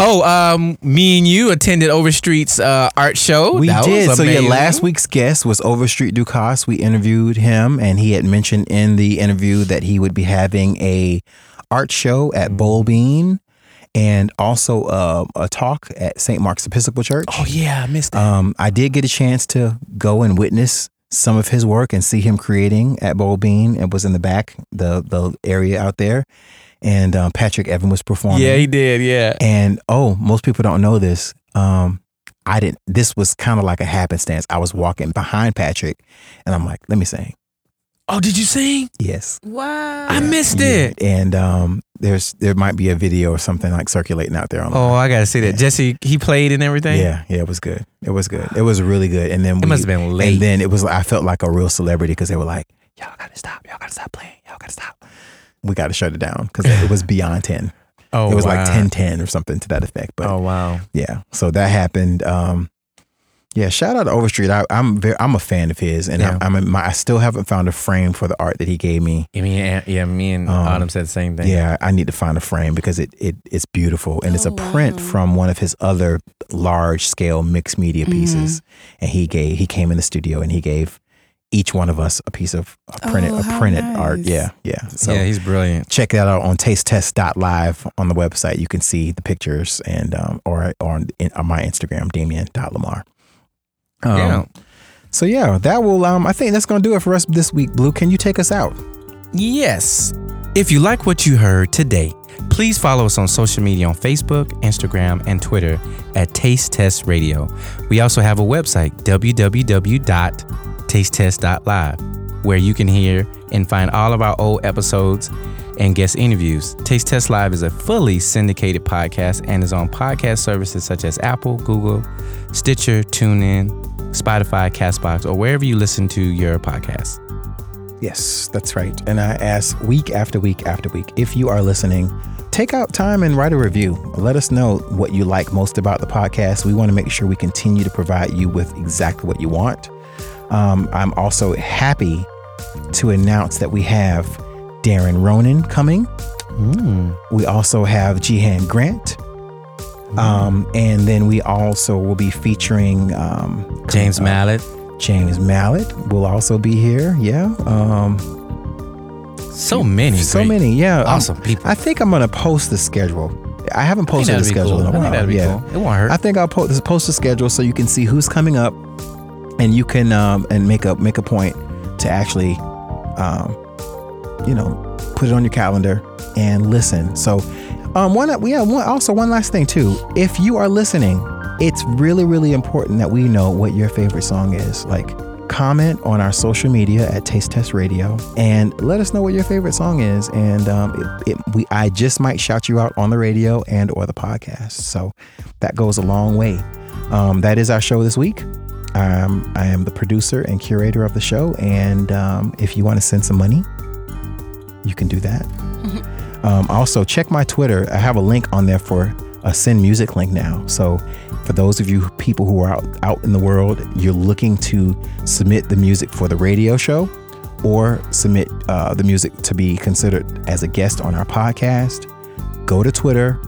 Oh, 0.00 0.22
um, 0.22 0.76
me 0.82 1.18
and 1.18 1.26
you 1.28 1.50
attended 1.52 1.88
Overstreet's 1.90 2.58
uh, 2.58 2.90
art 2.96 3.16
show. 3.16 3.54
we 3.58 3.68
That 3.68 3.84
did. 3.84 4.10
So 4.16 4.22
yeah, 4.22 4.40
last 4.40 4.82
week's 4.82 5.06
guest 5.06 5.46
was 5.46 5.60
Overstreet 5.60 6.14
Ducasse. 6.14 6.66
We 6.66 6.76
interviewed 6.76 7.36
him, 7.36 7.78
and 7.80 7.98
he 8.00 8.12
had 8.12 8.24
mentioned 8.24 8.66
in 8.68 8.96
the 8.96 9.20
interview 9.20 9.64
that 9.64 9.82
he 9.84 9.98
would 9.98 10.14
be 10.14 10.24
having 10.24 10.76
a 10.82 11.20
art 11.70 11.90
show 11.92 12.30
Mm. 12.30 12.36
at 12.38 12.56
Bold 12.56 12.86
Bean, 12.86 13.40
and 13.94 14.32
also 14.38 14.84
uh, 14.84 15.24
a 15.36 15.48
talk 15.48 15.88
at 15.96 16.20
St. 16.20 16.40
Mark's 16.40 16.66
Episcopal 16.66 17.02
Church. 17.04 17.26
Oh 17.30 17.44
yeah, 17.46 17.84
I 17.84 17.86
missed 17.86 18.12
that. 18.12 18.22
Um, 18.22 18.54
I 18.58 18.70
did 18.70 18.92
get 18.92 19.04
a 19.04 19.08
chance 19.08 19.46
to 19.48 19.78
go 19.96 20.22
and 20.22 20.36
witness 20.36 20.88
some 21.10 21.36
of 21.36 21.48
his 21.48 21.64
work 21.64 21.92
and 21.92 22.02
see 22.02 22.20
him 22.20 22.36
creating 22.36 22.98
at 23.00 23.16
Bold 23.16 23.38
Bean. 23.38 23.76
It 23.76 23.92
was 23.92 24.04
in 24.04 24.12
the 24.12 24.18
back, 24.18 24.56
the 24.72 25.00
the 25.02 25.36
area 25.44 25.80
out 25.80 25.96
there, 25.98 26.24
and 26.84 27.16
um, 27.16 27.32
Patrick 27.32 27.66
Evan 27.66 27.88
was 27.90 28.02
performing. 28.02 28.42
Yeah, 28.42 28.54
he 28.56 28.68
did. 28.68 29.00
Yeah. 29.00 29.36
And 29.40 29.80
oh, 29.88 30.14
most 30.16 30.44
people 30.44 30.62
don't 30.62 30.80
know 30.80 30.98
this. 31.00 31.34
Um, 31.56 32.00
I 32.46 32.60
didn't. 32.60 32.78
This 32.86 33.16
was 33.16 33.34
kind 33.34 33.58
of 33.58 33.64
like 33.64 33.80
a 33.80 33.84
happenstance. 33.86 34.46
I 34.50 34.58
was 34.58 34.72
walking 34.74 35.10
behind 35.10 35.56
Patrick, 35.56 35.98
and 36.46 36.54
I'm 36.54 36.64
like, 36.66 36.80
"Let 36.88 36.98
me 36.98 37.04
sing." 37.06 37.34
Oh, 38.06 38.20
did 38.20 38.36
you 38.36 38.44
sing? 38.44 38.90
Yes. 39.00 39.40
Wow. 39.42 40.08
I 40.10 40.20
missed 40.20 40.60
Yeah. 40.60 40.66
it. 40.66 41.02
And 41.02 41.34
um, 41.34 41.80
there's 42.00 42.34
there 42.34 42.54
might 42.54 42.76
be 42.76 42.90
a 42.90 42.94
video 42.94 43.30
or 43.30 43.38
something 43.38 43.72
like 43.72 43.88
circulating 43.88 44.36
out 44.36 44.50
there 44.50 44.62
on. 44.62 44.72
Oh, 44.74 44.92
I 44.92 45.08
gotta 45.08 45.24
see 45.24 45.40
that. 45.40 45.56
Jesse, 45.56 45.96
he 46.02 46.18
played 46.18 46.52
and 46.52 46.62
everything. 46.62 47.00
Yeah, 47.00 47.24
yeah, 47.30 47.38
it 47.38 47.48
was 47.48 47.60
good. 47.60 47.82
It 48.02 48.10
was 48.10 48.28
good. 48.28 48.46
It 48.54 48.60
was 48.60 48.82
really 48.82 49.08
good. 49.08 49.30
And 49.30 49.42
then 49.42 49.56
It 49.62 49.66
must 49.66 49.86
have 49.86 49.98
been 49.98 50.10
late. 50.12 50.34
And 50.34 50.42
then 50.42 50.60
it 50.60 50.70
was. 50.70 50.84
I 50.84 51.02
felt 51.02 51.24
like 51.24 51.42
a 51.42 51.50
real 51.50 51.70
celebrity 51.70 52.12
because 52.12 52.28
they 52.28 52.36
were 52.36 52.44
like, 52.44 52.66
"Y'all 52.98 53.14
gotta 53.18 53.38
stop. 53.38 53.66
Y'all 53.66 53.78
gotta 53.80 53.92
stop 53.94 54.12
playing. 54.12 54.34
Y'all 54.46 54.58
gotta 54.60 54.72
stop." 54.72 55.02
We 55.64 55.74
got 55.74 55.88
to 55.88 55.92
shut 55.94 56.12
it 56.14 56.18
down 56.18 56.48
because 56.52 56.66
it 56.66 56.88
was 56.90 57.02
beyond 57.02 57.42
ten. 57.44 57.72
Oh, 58.16 58.30
it 58.30 58.36
was 58.36 58.44
like 58.44 58.58
wow. 58.64 58.72
10 58.72 58.90
10 58.90 59.20
or 59.20 59.26
something 59.26 59.58
to 59.58 59.66
that 59.70 59.82
effect. 59.82 60.12
But 60.14 60.30
Oh 60.30 60.38
wow. 60.38 60.78
yeah, 60.92 61.22
so 61.32 61.50
that 61.50 61.66
happened. 61.66 62.22
Um, 62.22 62.70
yeah, 63.56 63.68
shout 63.70 63.96
out 63.96 64.04
to 64.04 64.10
Overstreet. 64.12 64.50
I, 64.50 64.64
I'm 64.70 65.00
very, 65.00 65.16
I'm 65.18 65.34
a 65.34 65.40
fan 65.40 65.72
of 65.72 65.80
his, 65.80 66.08
and 66.08 66.20
Yeah. 66.20 66.38
I, 66.40 66.46
I'm 66.46 66.54
a, 66.54 66.60
my, 66.60 66.86
I 66.86 66.92
still 66.92 67.18
haven't 67.18 67.44
found 67.48 67.66
a 67.66 67.72
frame 67.72 68.12
for 68.12 68.28
the 68.28 68.36
art 68.40 68.58
that 68.58 68.68
he 68.68 68.76
gave 68.76 69.02
me. 69.02 69.26
I 69.34 69.40
mean, 69.40 69.58
yeah, 69.58 69.82
yeah, 69.88 70.04
me 70.04 70.32
and 70.32 70.48
Um, 70.48 70.54
Autumn 70.68 70.88
said 70.88 71.04
the 71.06 71.08
same 71.08 71.36
thing. 71.36 71.48
Yeah, 71.48 71.76
I 71.80 71.90
need 71.90 72.06
to 72.06 72.12
find 72.12 72.36
a 72.36 72.40
frame 72.40 72.74
because 72.76 73.00
it, 73.00 73.12
it 73.18 73.34
it's 73.50 73.66
beautiful 73.66 74.20
and 74.24 74.36
it's 74.36 74.46
a 74.46 74.50
Oh, 74.50 74.70
print 74.72 74.96
wow. 75.00 75.02
from 75.02 75.34
one 75.34 75.50
of 75.50 75.58
his 75.58 75.74
other 75.80 76.20
large 76.52 77.08
scale 77.08 77.42
mixed 77.42 77.78
media 77.78 78.06
pieces. 78.06 78.62
And 79.00 79.10
he 79.10 79.26
gave 79.26 79.58
he 79.58 79.66
came 79.66 79.90
in 79.90 79.96
the 79.96 80.02
studio 80.04 80.40
and 80.40 80.52
he 80.52 80.60
gave 80.60 81.00
each 81.54 81.72
one 81.72 81.88
of 81.88 81.98
us 82.00 82.20
a 82.26 82.30
piece 82.30 82.52
of 82.54 82.76
a 82.92 82.98
printed 83.10 83.30
Oh, 83.32 83.38
a 83.38 83.42
how 83.42 83.58
printed 83.60 83.84
art. 83.84 84.20
Yeah, 84.20 84.50
yeah. 84.64 84.86
So 84.88 85.12
yeah, 85.12 85.24
he's 85.24 85.38
brilliant. 85.38 85.88
check 85.88 86.10
that 86.10 86.26
out 86.26 86.42
on 86.42 86.56
tastetest.live 86.56 87.86
on 87.96 88.08
the 88.08 88.14
website. 88.14 88.58
You 88.58 88.66
can 88.66 88.80
see 88.80 89.12
the 89.12 89.22
pictures 89.22 89.80
and 89.86 90.14
um, 90.14 90.40
or 90.44 90.72
or 90.80 90.92
on, 90.92 91.08
in, 91.18 91.30
on 91.32 91.46
my 91.46 91.62
Instagram, 91.62 92.10
Damien.lamar. 92.12 93.04
Um, 94.02 94.18
yeah. 94.18 94.44
So 95.10 95.26
yeah, 95.26 95.58
that 95.58 95.82
will 95.82 96.04
um 96.04 96.26
I 96.26 96.32
think 96.32 96.52
that's 96.52 96.66
gonna 96.66 96.80
do 96.82 96.94
it 96.96 97.00
for 97.02 97.14
us 97.14 97.24
this 97.26 97.52
week, 97.52 97.72
Blue. 97.72 97.92
Can 97.92 98.10
you 98.10 98.18
take 98.18 98.38
us 98.38 98.50
out? 98.50 98.76
Yes. 99.32 100.12
If 100.54 100.70
you 100.70 100.80
like 100.80 101.06
what 101.06 101.26
you 101.26 101.36
heard 101.36 101.72
today, 101.72 102.12
please 102.50 102.78
follow 102.78 103.06
us 103.06 103.18
on 103.18 103.26
social 103.26 103.62
media 103.62 103.88
on 103.88 103.94
Facebook, 103.94 104.46
Instagram, 104.62 105.24
and 105.26 105.40
Twitter 105.42 105.80
at 106.14 106.32
Taste 106.34 106.72
Test 106.72 107.06
Radio. 107.06 107.48
We 107.90 108.00
also 108.00 108.20
have 108.20 108.38
a 108.38 108.42
website, 108.42 108.92
www.tastetest.live, 110.94 112.44
where 112.44 112.56
you 112.56 112.74
can 112.74 112.88
hear 112.88 113.26
and 113.52 113.68
find 113.68 113.90
all 113.90 114.12
of 114.12 114.22
our 114.22 114.36
old 114.38 114.64
episodes 114.64 115.30
and 115.78 115.94
guest 115.94 116.16
interviews. 116.16 116.74
Taste 116.84 117.08
Test 117.08 117.30
Live 117.30 117.52
is 117.52 117.62
a 117.62 117.70
fully 117.70 118.18
syndicated 118.18 118.84
podcast 118.84 119.44
and 119.48 119.64
is 119.64 119.72
on 119.72 119.88
podcast 119.88 120.38
services 120.38 120.84
such 120.84 121.04
as 121.04 121.18
Apple, 121.18 121.56
Google, 121.58 122.04
Stitcher, 122.52 123.02
TuneIn, 123.02 123.70
Spotify, 124.10 124.70
Castbox, 124.72 125.26
or 125.26 125.34
wherever 125.34 125.64
you 125.64 125.76
listen 125.76 126.06
to 126.08 126.22
your 126.22 126.58
podcast. 126.58 127.20
Yes, 128.00 128.48
that's 128.48 128.76
right. 128.76 129.00
And 129.08 129.20
I 129.20 129.34
ask 129.36 129.80
week 129.80 130.10
after 130.10 130.38
week 130.38 130.66
after 130.66 130.88
week 130.90 131.12
if 131.16 131.36
you 131.36 131.48
are 131.48 131.62
listening, 131.62 132.12
take 132.50 132.74
out 132.74 132.92
time 132.92 133.22
and 133.22 133.36
write 133.36 133.52
a 133.52 133.56
review. 133.56 133.94
Let 134.16 134.36
us 134.36 134.50
know 134.50 134.78
what 134.90 135.12
you 135.12 135.24
like 135.24 135.52
most 135.52 135.78
about 135.78 136.00
the 136.00 136.06
podcast. 136.06 136.64
We 136.64 136.74
want 136.74 136.90
to 136.90 136.94
make 136.94 137.10
sure 137.10 137.26
we 137.26 137.36
continue 137.36 137.82
to 137.82 137.90
provide 137.90 138.32
you 138.32 138.48
with 138.48 138.76
exactly 138.76 139.26
what 139.26 139.40
you 139.40 139.48
want. 139.48 139.88
Um, 140.50 140.88
I'm 140.92 141.12
also 141.14 141.54
happy 141.54 142.24
to 142.92 143.10
announce 143.10 143.58
that 143.58 143.70
we 143.70 143.82
have 143.82 144.26
Darren 144.82 145.22
Ronan 145.22 145.62
coming. 145.64 146.06
We 147.30 147.46
also 147.46 147.84
have 147.84 148.18
Jihan 148.20 148.68
Grant. 148.68 149.16
Um, 150.18 150.70
and 150.74 151.00
then 151.02 151.26
we 151.26 151.42
also 151.42 151.98
will 151.98 152.14
be 152.14 152.30
featuring 152.30 153.12
um, 153.14 153.84
James 153.90 154.20
uh, 154.20 154.24
Mallet. 154.24 154.62
James 155.00 155.40
Mallet 155.40 155.92
will 156.08 156.24
also 156.24 156.56
be 156.58 156.76
here. 156.76 157.16
Yeah. 157.18 157.52
Um, 157.66 158.16
So 159.50 159.82
many. 159.82 160.18
so 160.18 160.38
great, 160.40 160.48
many. 160.48 160.74
Yeah. 160.74 161.00
Um, 161.00 161.06
Awesome 161.08 161.40
people. 161.40 161.66
I 161.66 161.74
think 161.74 162.00
I'm 162.00 162.10
gonna 162.10 162.28
post 162.28 162.70
the 162.70 162.78
schedule. 162.78 163.32
I 163.74 163.82
haven't 163.82 164.08
I 164.08 164.12
posted 164.12 164.38
the 164.38 164.44
schedule 164.44 164.78
cool. 164.78 164.80
in 164.80 164.86
a 164.86 164.88
I 164.90 164.92
think 164.92 165.02
while. 165.02 165.12
that'd 165.12 165.28
be 165.28 165.34
yeah. 165.36 165.60
cool. 165.60 165.74
It 165.74 165.84
won't 165.84 165.96
hurt. 165.98 166.10
I 166.12 166.16
think 166.16 166.36
I'll 166.36 166.46
post 166.46 166.84
post 166.84 167.06
the 167.08 167.12
schedule 167.12 167.50
so 167.50 167.62
you 167.62 167.72
can 167.72 167.88
see 167.88 168.04
who's 168.04 168.28
coming 168.28 168.56
up, 168.56 168.72
and 169.58 169.74
you 169.74 169.84
can 169.84 170.12
um, 170.12 170.46
and 170.50 170.68
make 170.68 170.84
a 170.84 170.94
make 170.96 171.18
a 171.18 171.22
point 171.22 171.54
to 172.00 172.08
actually, 172.08 172.56
um, 173.16 173.52
you 174.46 174.54
know, 174.54 174.96
put 175.16 175.28
it 175.28 175.32
on 175.32 175.44
your 175.44 175.52
calendar 175.52 176.02
and 176.36 176.70
listen. 176.70 177.14
So, 177.16 177.38
um, 177.94 178.14
one 178.14 178.40
we 178.40 178.50
have 178.50 178.68
one 178.68 178.86
also 178.86 179.12
one 179.12 179.30
last 179.30 179.52
thing 179.52 179.66
too. 179.66 179.96
If 180.16 180.38
you 180.40 180.56
are 180.56 180.68
listening, 180.68 181.20
it's 181.60 181.82
really 181.86 182.24
really 182.24 182.52
important 182.52 182.98
that 182.98 183.10
we 183.10 183.24
know 183.24 183.50
what 183.50 183.74
your 183.74 183.88
favorite 183.88 184.22
song 184.22 184.54
is. 184.54 184.84
Like 184.86 185.16
comment 185.48 186.00
on 186.02 186.20
our 186.20 186.32
social 186.32 186.70
media 186.70 187.08
at 187.10 187.24
Taste 187.24 187.52
Test 187.52 187.74
Radio 187.74 188.16
and 188.36 188.78
let 188.82 188.98
us 188.98 189.14
know 189.14 189.22
what 189.22 189.34
your 189.34 189.44
favorite 189.44 189.74
song 189.74 190.00
is. 190.00 190.28
And 190.30 190.68
um, 190.68 191.20
it, 191.26 191.32
it, 191.32 191.54
we 191.54 191.66
I 191.70 191.90
just 191.90 192.18
might 192.18 192.40
shout 192.40 192.68
you 192.68 192.80
out 192.80 192.92
on 192.96 193.10
the 193.10 193.18
radio 193.18 193.62
and 193.68 193.90
or 193.92 194.06
the 194.06 194.14
podcast. 194.14 194.72
So 194.72 195.12
that 195.60 195.76
goes 195.76 195.98
a 195.98 196.02
long 196.02 196.36
way. 196.36 196.58
Um, 197.10 197.40
that 197.42 197.58
is 197.58 197.70
our 197.70 197.80
show 197.80 198.02
this 198.02 198.16
week. 198.16 198.42
Um, 198.94 199.52
I 199.56 199.66
am 199.66 199.84
the 199.84 199.90
producer 199.90 200.42
and 200.42 200.60
curator 200.60 201.04
of 201.04 201.14
the 201.14 201.20
show, 201.20 201.54
and 201.54 202.12
um, 202.12 202.54
if 202.58 202.76
you 202.76 202.84
want 202.84 202.96
to 202.96 203.00
send 203.00 203.24
some 203.24 203.36
money, 203.36 203.64
you 204.84 204.94
can 204.94 205.08
do 205.08 205.20
that. 205.20 205.46
Um, 206.44 206.66
also, 206.68 207.04
check 207.04 207.30
my 207.30 207.42
Twitter. 207.44 207.86
I 207.90 207.96
have 207.96 208.16
a 208.16 208.20
link 208.20 208.52
on 208.52 208.66
there 208.66 208.78
for 208.78 209.14
a 209.44 209.54
send 209.54 209.80
music 209.80 210.14
link 210.14 210.30
now. 210.30 210.66
So, 210.66 210.98
for 211.44 211.52
those 211.52 211.80
of 211.80 211.88
you 211.88 212.08
people 212.18 212.46
who 212.46 212.60
are 212.60 212.72
out, 212.72 212.84
out 213.02 213.24
in 213.24 213.32
the 213.32 213.38
world, 213.38 213.80
you're 213.96 214.12
looking 214.12 214.56
to 214.58 214.96
submit 215.24 215.68
the 215.68 215.76
music 215.76 216.10
for 216.10 216.28
the 216.28 216.36
radio 216.36 216.76
show 216.76 217.08
or 217.64 218.00
submit 218.10 218.48
uh, 218.68 218.94
the 218.94 219.02
music 219.02 219.34
to 219.38 219.54
be 219.54 219.76
considered 219.76 220.48
as 220.48 220.62
a 220.62 220.68
guest 220.68 221.00
on 221.00 221.14
our 221.14 221.24
podcast, 221.24 222.06
go 222.66 222.82
to 222.82 222.92
Twitter. 222.92 223.40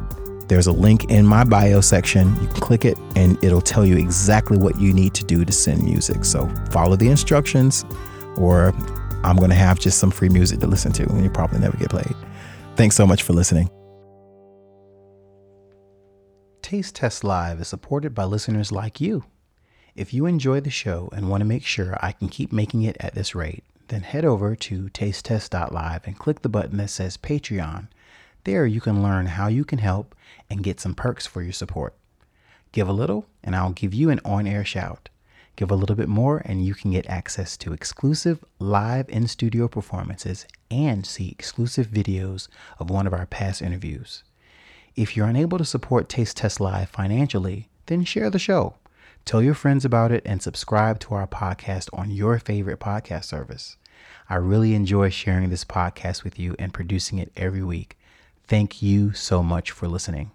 There's 0.49 0.67
a 0.67 0.73
link 0.73 1.11
in 1.11 1.27
my 1.27 1.45
bio 1.45 1.81
section. 1.81 2.35
You 2.41 2.47
can 2.49 2.61
click 2.61 2.85
it 2.85 2.97
and 3.17 3.43
it'll 3.43 3.61
tell 3.61 3.85
you 3.85 3.97
exactly 3.97 4.57
what 4.57 4.81
you 4.81 4.93
need 4.93 5.15
to 5.15 5.25
do 5.25 5.45
to 5.45 5.53
send 5.53 5.83
music. 5.83 6.25
So, 6.25 6.49
follow 6.71 6.97
the 6.97 7.09
instructions, 7.09 7.85
or 8.37 8.73
I'm 9.25 9.37
going 9.37 9.51
to 9.51 9.57
have 9.57 9.81
just 9.81 9.99
some 9.99 10.11
free 10.11 10.29
music 10.29 10.61
to 10.61 10.67
listen 10.67 10.93
to 10.93 11.03
and 11.03 11.25
you 11.25 11.31
probably 11.31 11.59
never 11.59 11.77
get 11.77 11.91
played. 11.91 12.15
Thanks 12.77 12.95
so 12.95 13.07
much 13.07 13.23
for 13.23 13.33
listening. 13.33 13.71
Taste 16.63 16.97
Test 16.97 17.23
Live 17.23 17.61
is 17.61 17.69
supported 17.69 18.13
by 18.15 18.25
listeners 18.25 18.73
like 18.73 19.01
you. 19.01 19.25
If 19.95 20.13
you 20.13 20.27
enjoy 20.27 20.59
the 20.59 20.69
show 20.69 21.09
and 21.13 21.31
want 21.31 21.41
to 21.41 21.47
make 21.47 21.65
sure 21.65 21.97
I 22.01 22.11
can 22.11 22.29
keep 22.29 22.53
making 22.53 22.83
it 22.83 22.97
at 22.99 23.15
this 23.15 23.37
rate, 23.37 23.63
then 23.87 24.03
head 24.03 24.25
over 24.25 24.57
to 24.57 24.89
tastetest.live 24.89 26.07
and 26.07 26.19
click 26.19 26.43
the 26.43 26.49
button 26.49 26.79
that 26.79 26.91
says 26.91 27.17
Patreon. 27.17 27.87
There 28.43 28.67
you 28.67 28.81
can 28.81 29.01
learn 29.01 29.27
how 29.27 29.47
you 29.47 29.65
can 29.65 29.79
help 29.79 30.16
and 30.51 30.63
get 30.63 30.81
some 30.81 30.95
perks 30.95 31.27
for 31.27 31.43
your 31.43 31.53
support. 31.53 31.95
Give 32.73 32.89
a 32.89 32.93
little, 32.93 33.27
and 33.43 33.57
I'll 33.57 33.73
give 33.73 33.95
you 33.95 34.11
an 34.11 34.21
on 34.25 34.47
air 34.47 34.65
shout. 34.65 35.09
Give 35.57 35.71
a 35.71 35.75
little 35.75 35.97
bit 35.97 36.09
more, 36.09 36.43
and 36.45 36.65
you 36.65 36.75
can 36.75 36.91
get 36.91 37.09
access 37.09 37.57
to 37.59 37.73
exclusive 37.73 38.45
live 38.59 39.09
in 39.09 39.27
studio 39.27 39.69
performances 39.69 40.47
and 40.71 41.07
see 41.07 41.31
exclusive 41.31 41.89
videos 41.89 42.49
of 42.79 42.91
one 42.91 43.07
of 43.07 43.15
our 43.15 43.25
past 43.25 43.63
interviews. 43.63 44.23
If 44.95 45.17
you're 45.17 45.27
unable 45.27 45.59
to 45.59 45.65
support 45.65 46.09
Taste 46.09 46.37
Test 46.37 46.61
Live 46.61 46.91
financially, 46.91 47.69
then 47.87 48.05
share 48.05 48.29
the 48.29 48.39
show. 48.39 48.75
Tell 49.25 49.43
your 49.43 49.55
friends 49.55 49.85
about 49.85 50.13
it 50.13 50.23
and 50.25 50.43
subscribe 50.43 51.01
to 51.01 51.15
our 51.15 51.27
podcast 51.27 51.89
on 51.93 52.11
your 52.11 52.39
favorite 52.39 52.79
podcast 52.79 53.25
service. 53.25 53.77
I 54.29 54.37
really 54.37 54.75
enjoy 54.75 55.11
sharing 55.11 55.51
this 55.51 55.65
podcast 55.65 56.23
with 56.23 56.39
you 56.39 56.55
and 56.59 56.75
producing 56.75 57.19
it 57.19 57.33
every 57.37 57.63
week. 57.63 57.97
Thank 58.47 58.83
you 58.83 59.13
so 59.13 59.43
much 59.43 59.71
for 59.71 59.89
listening. 59.89 60.31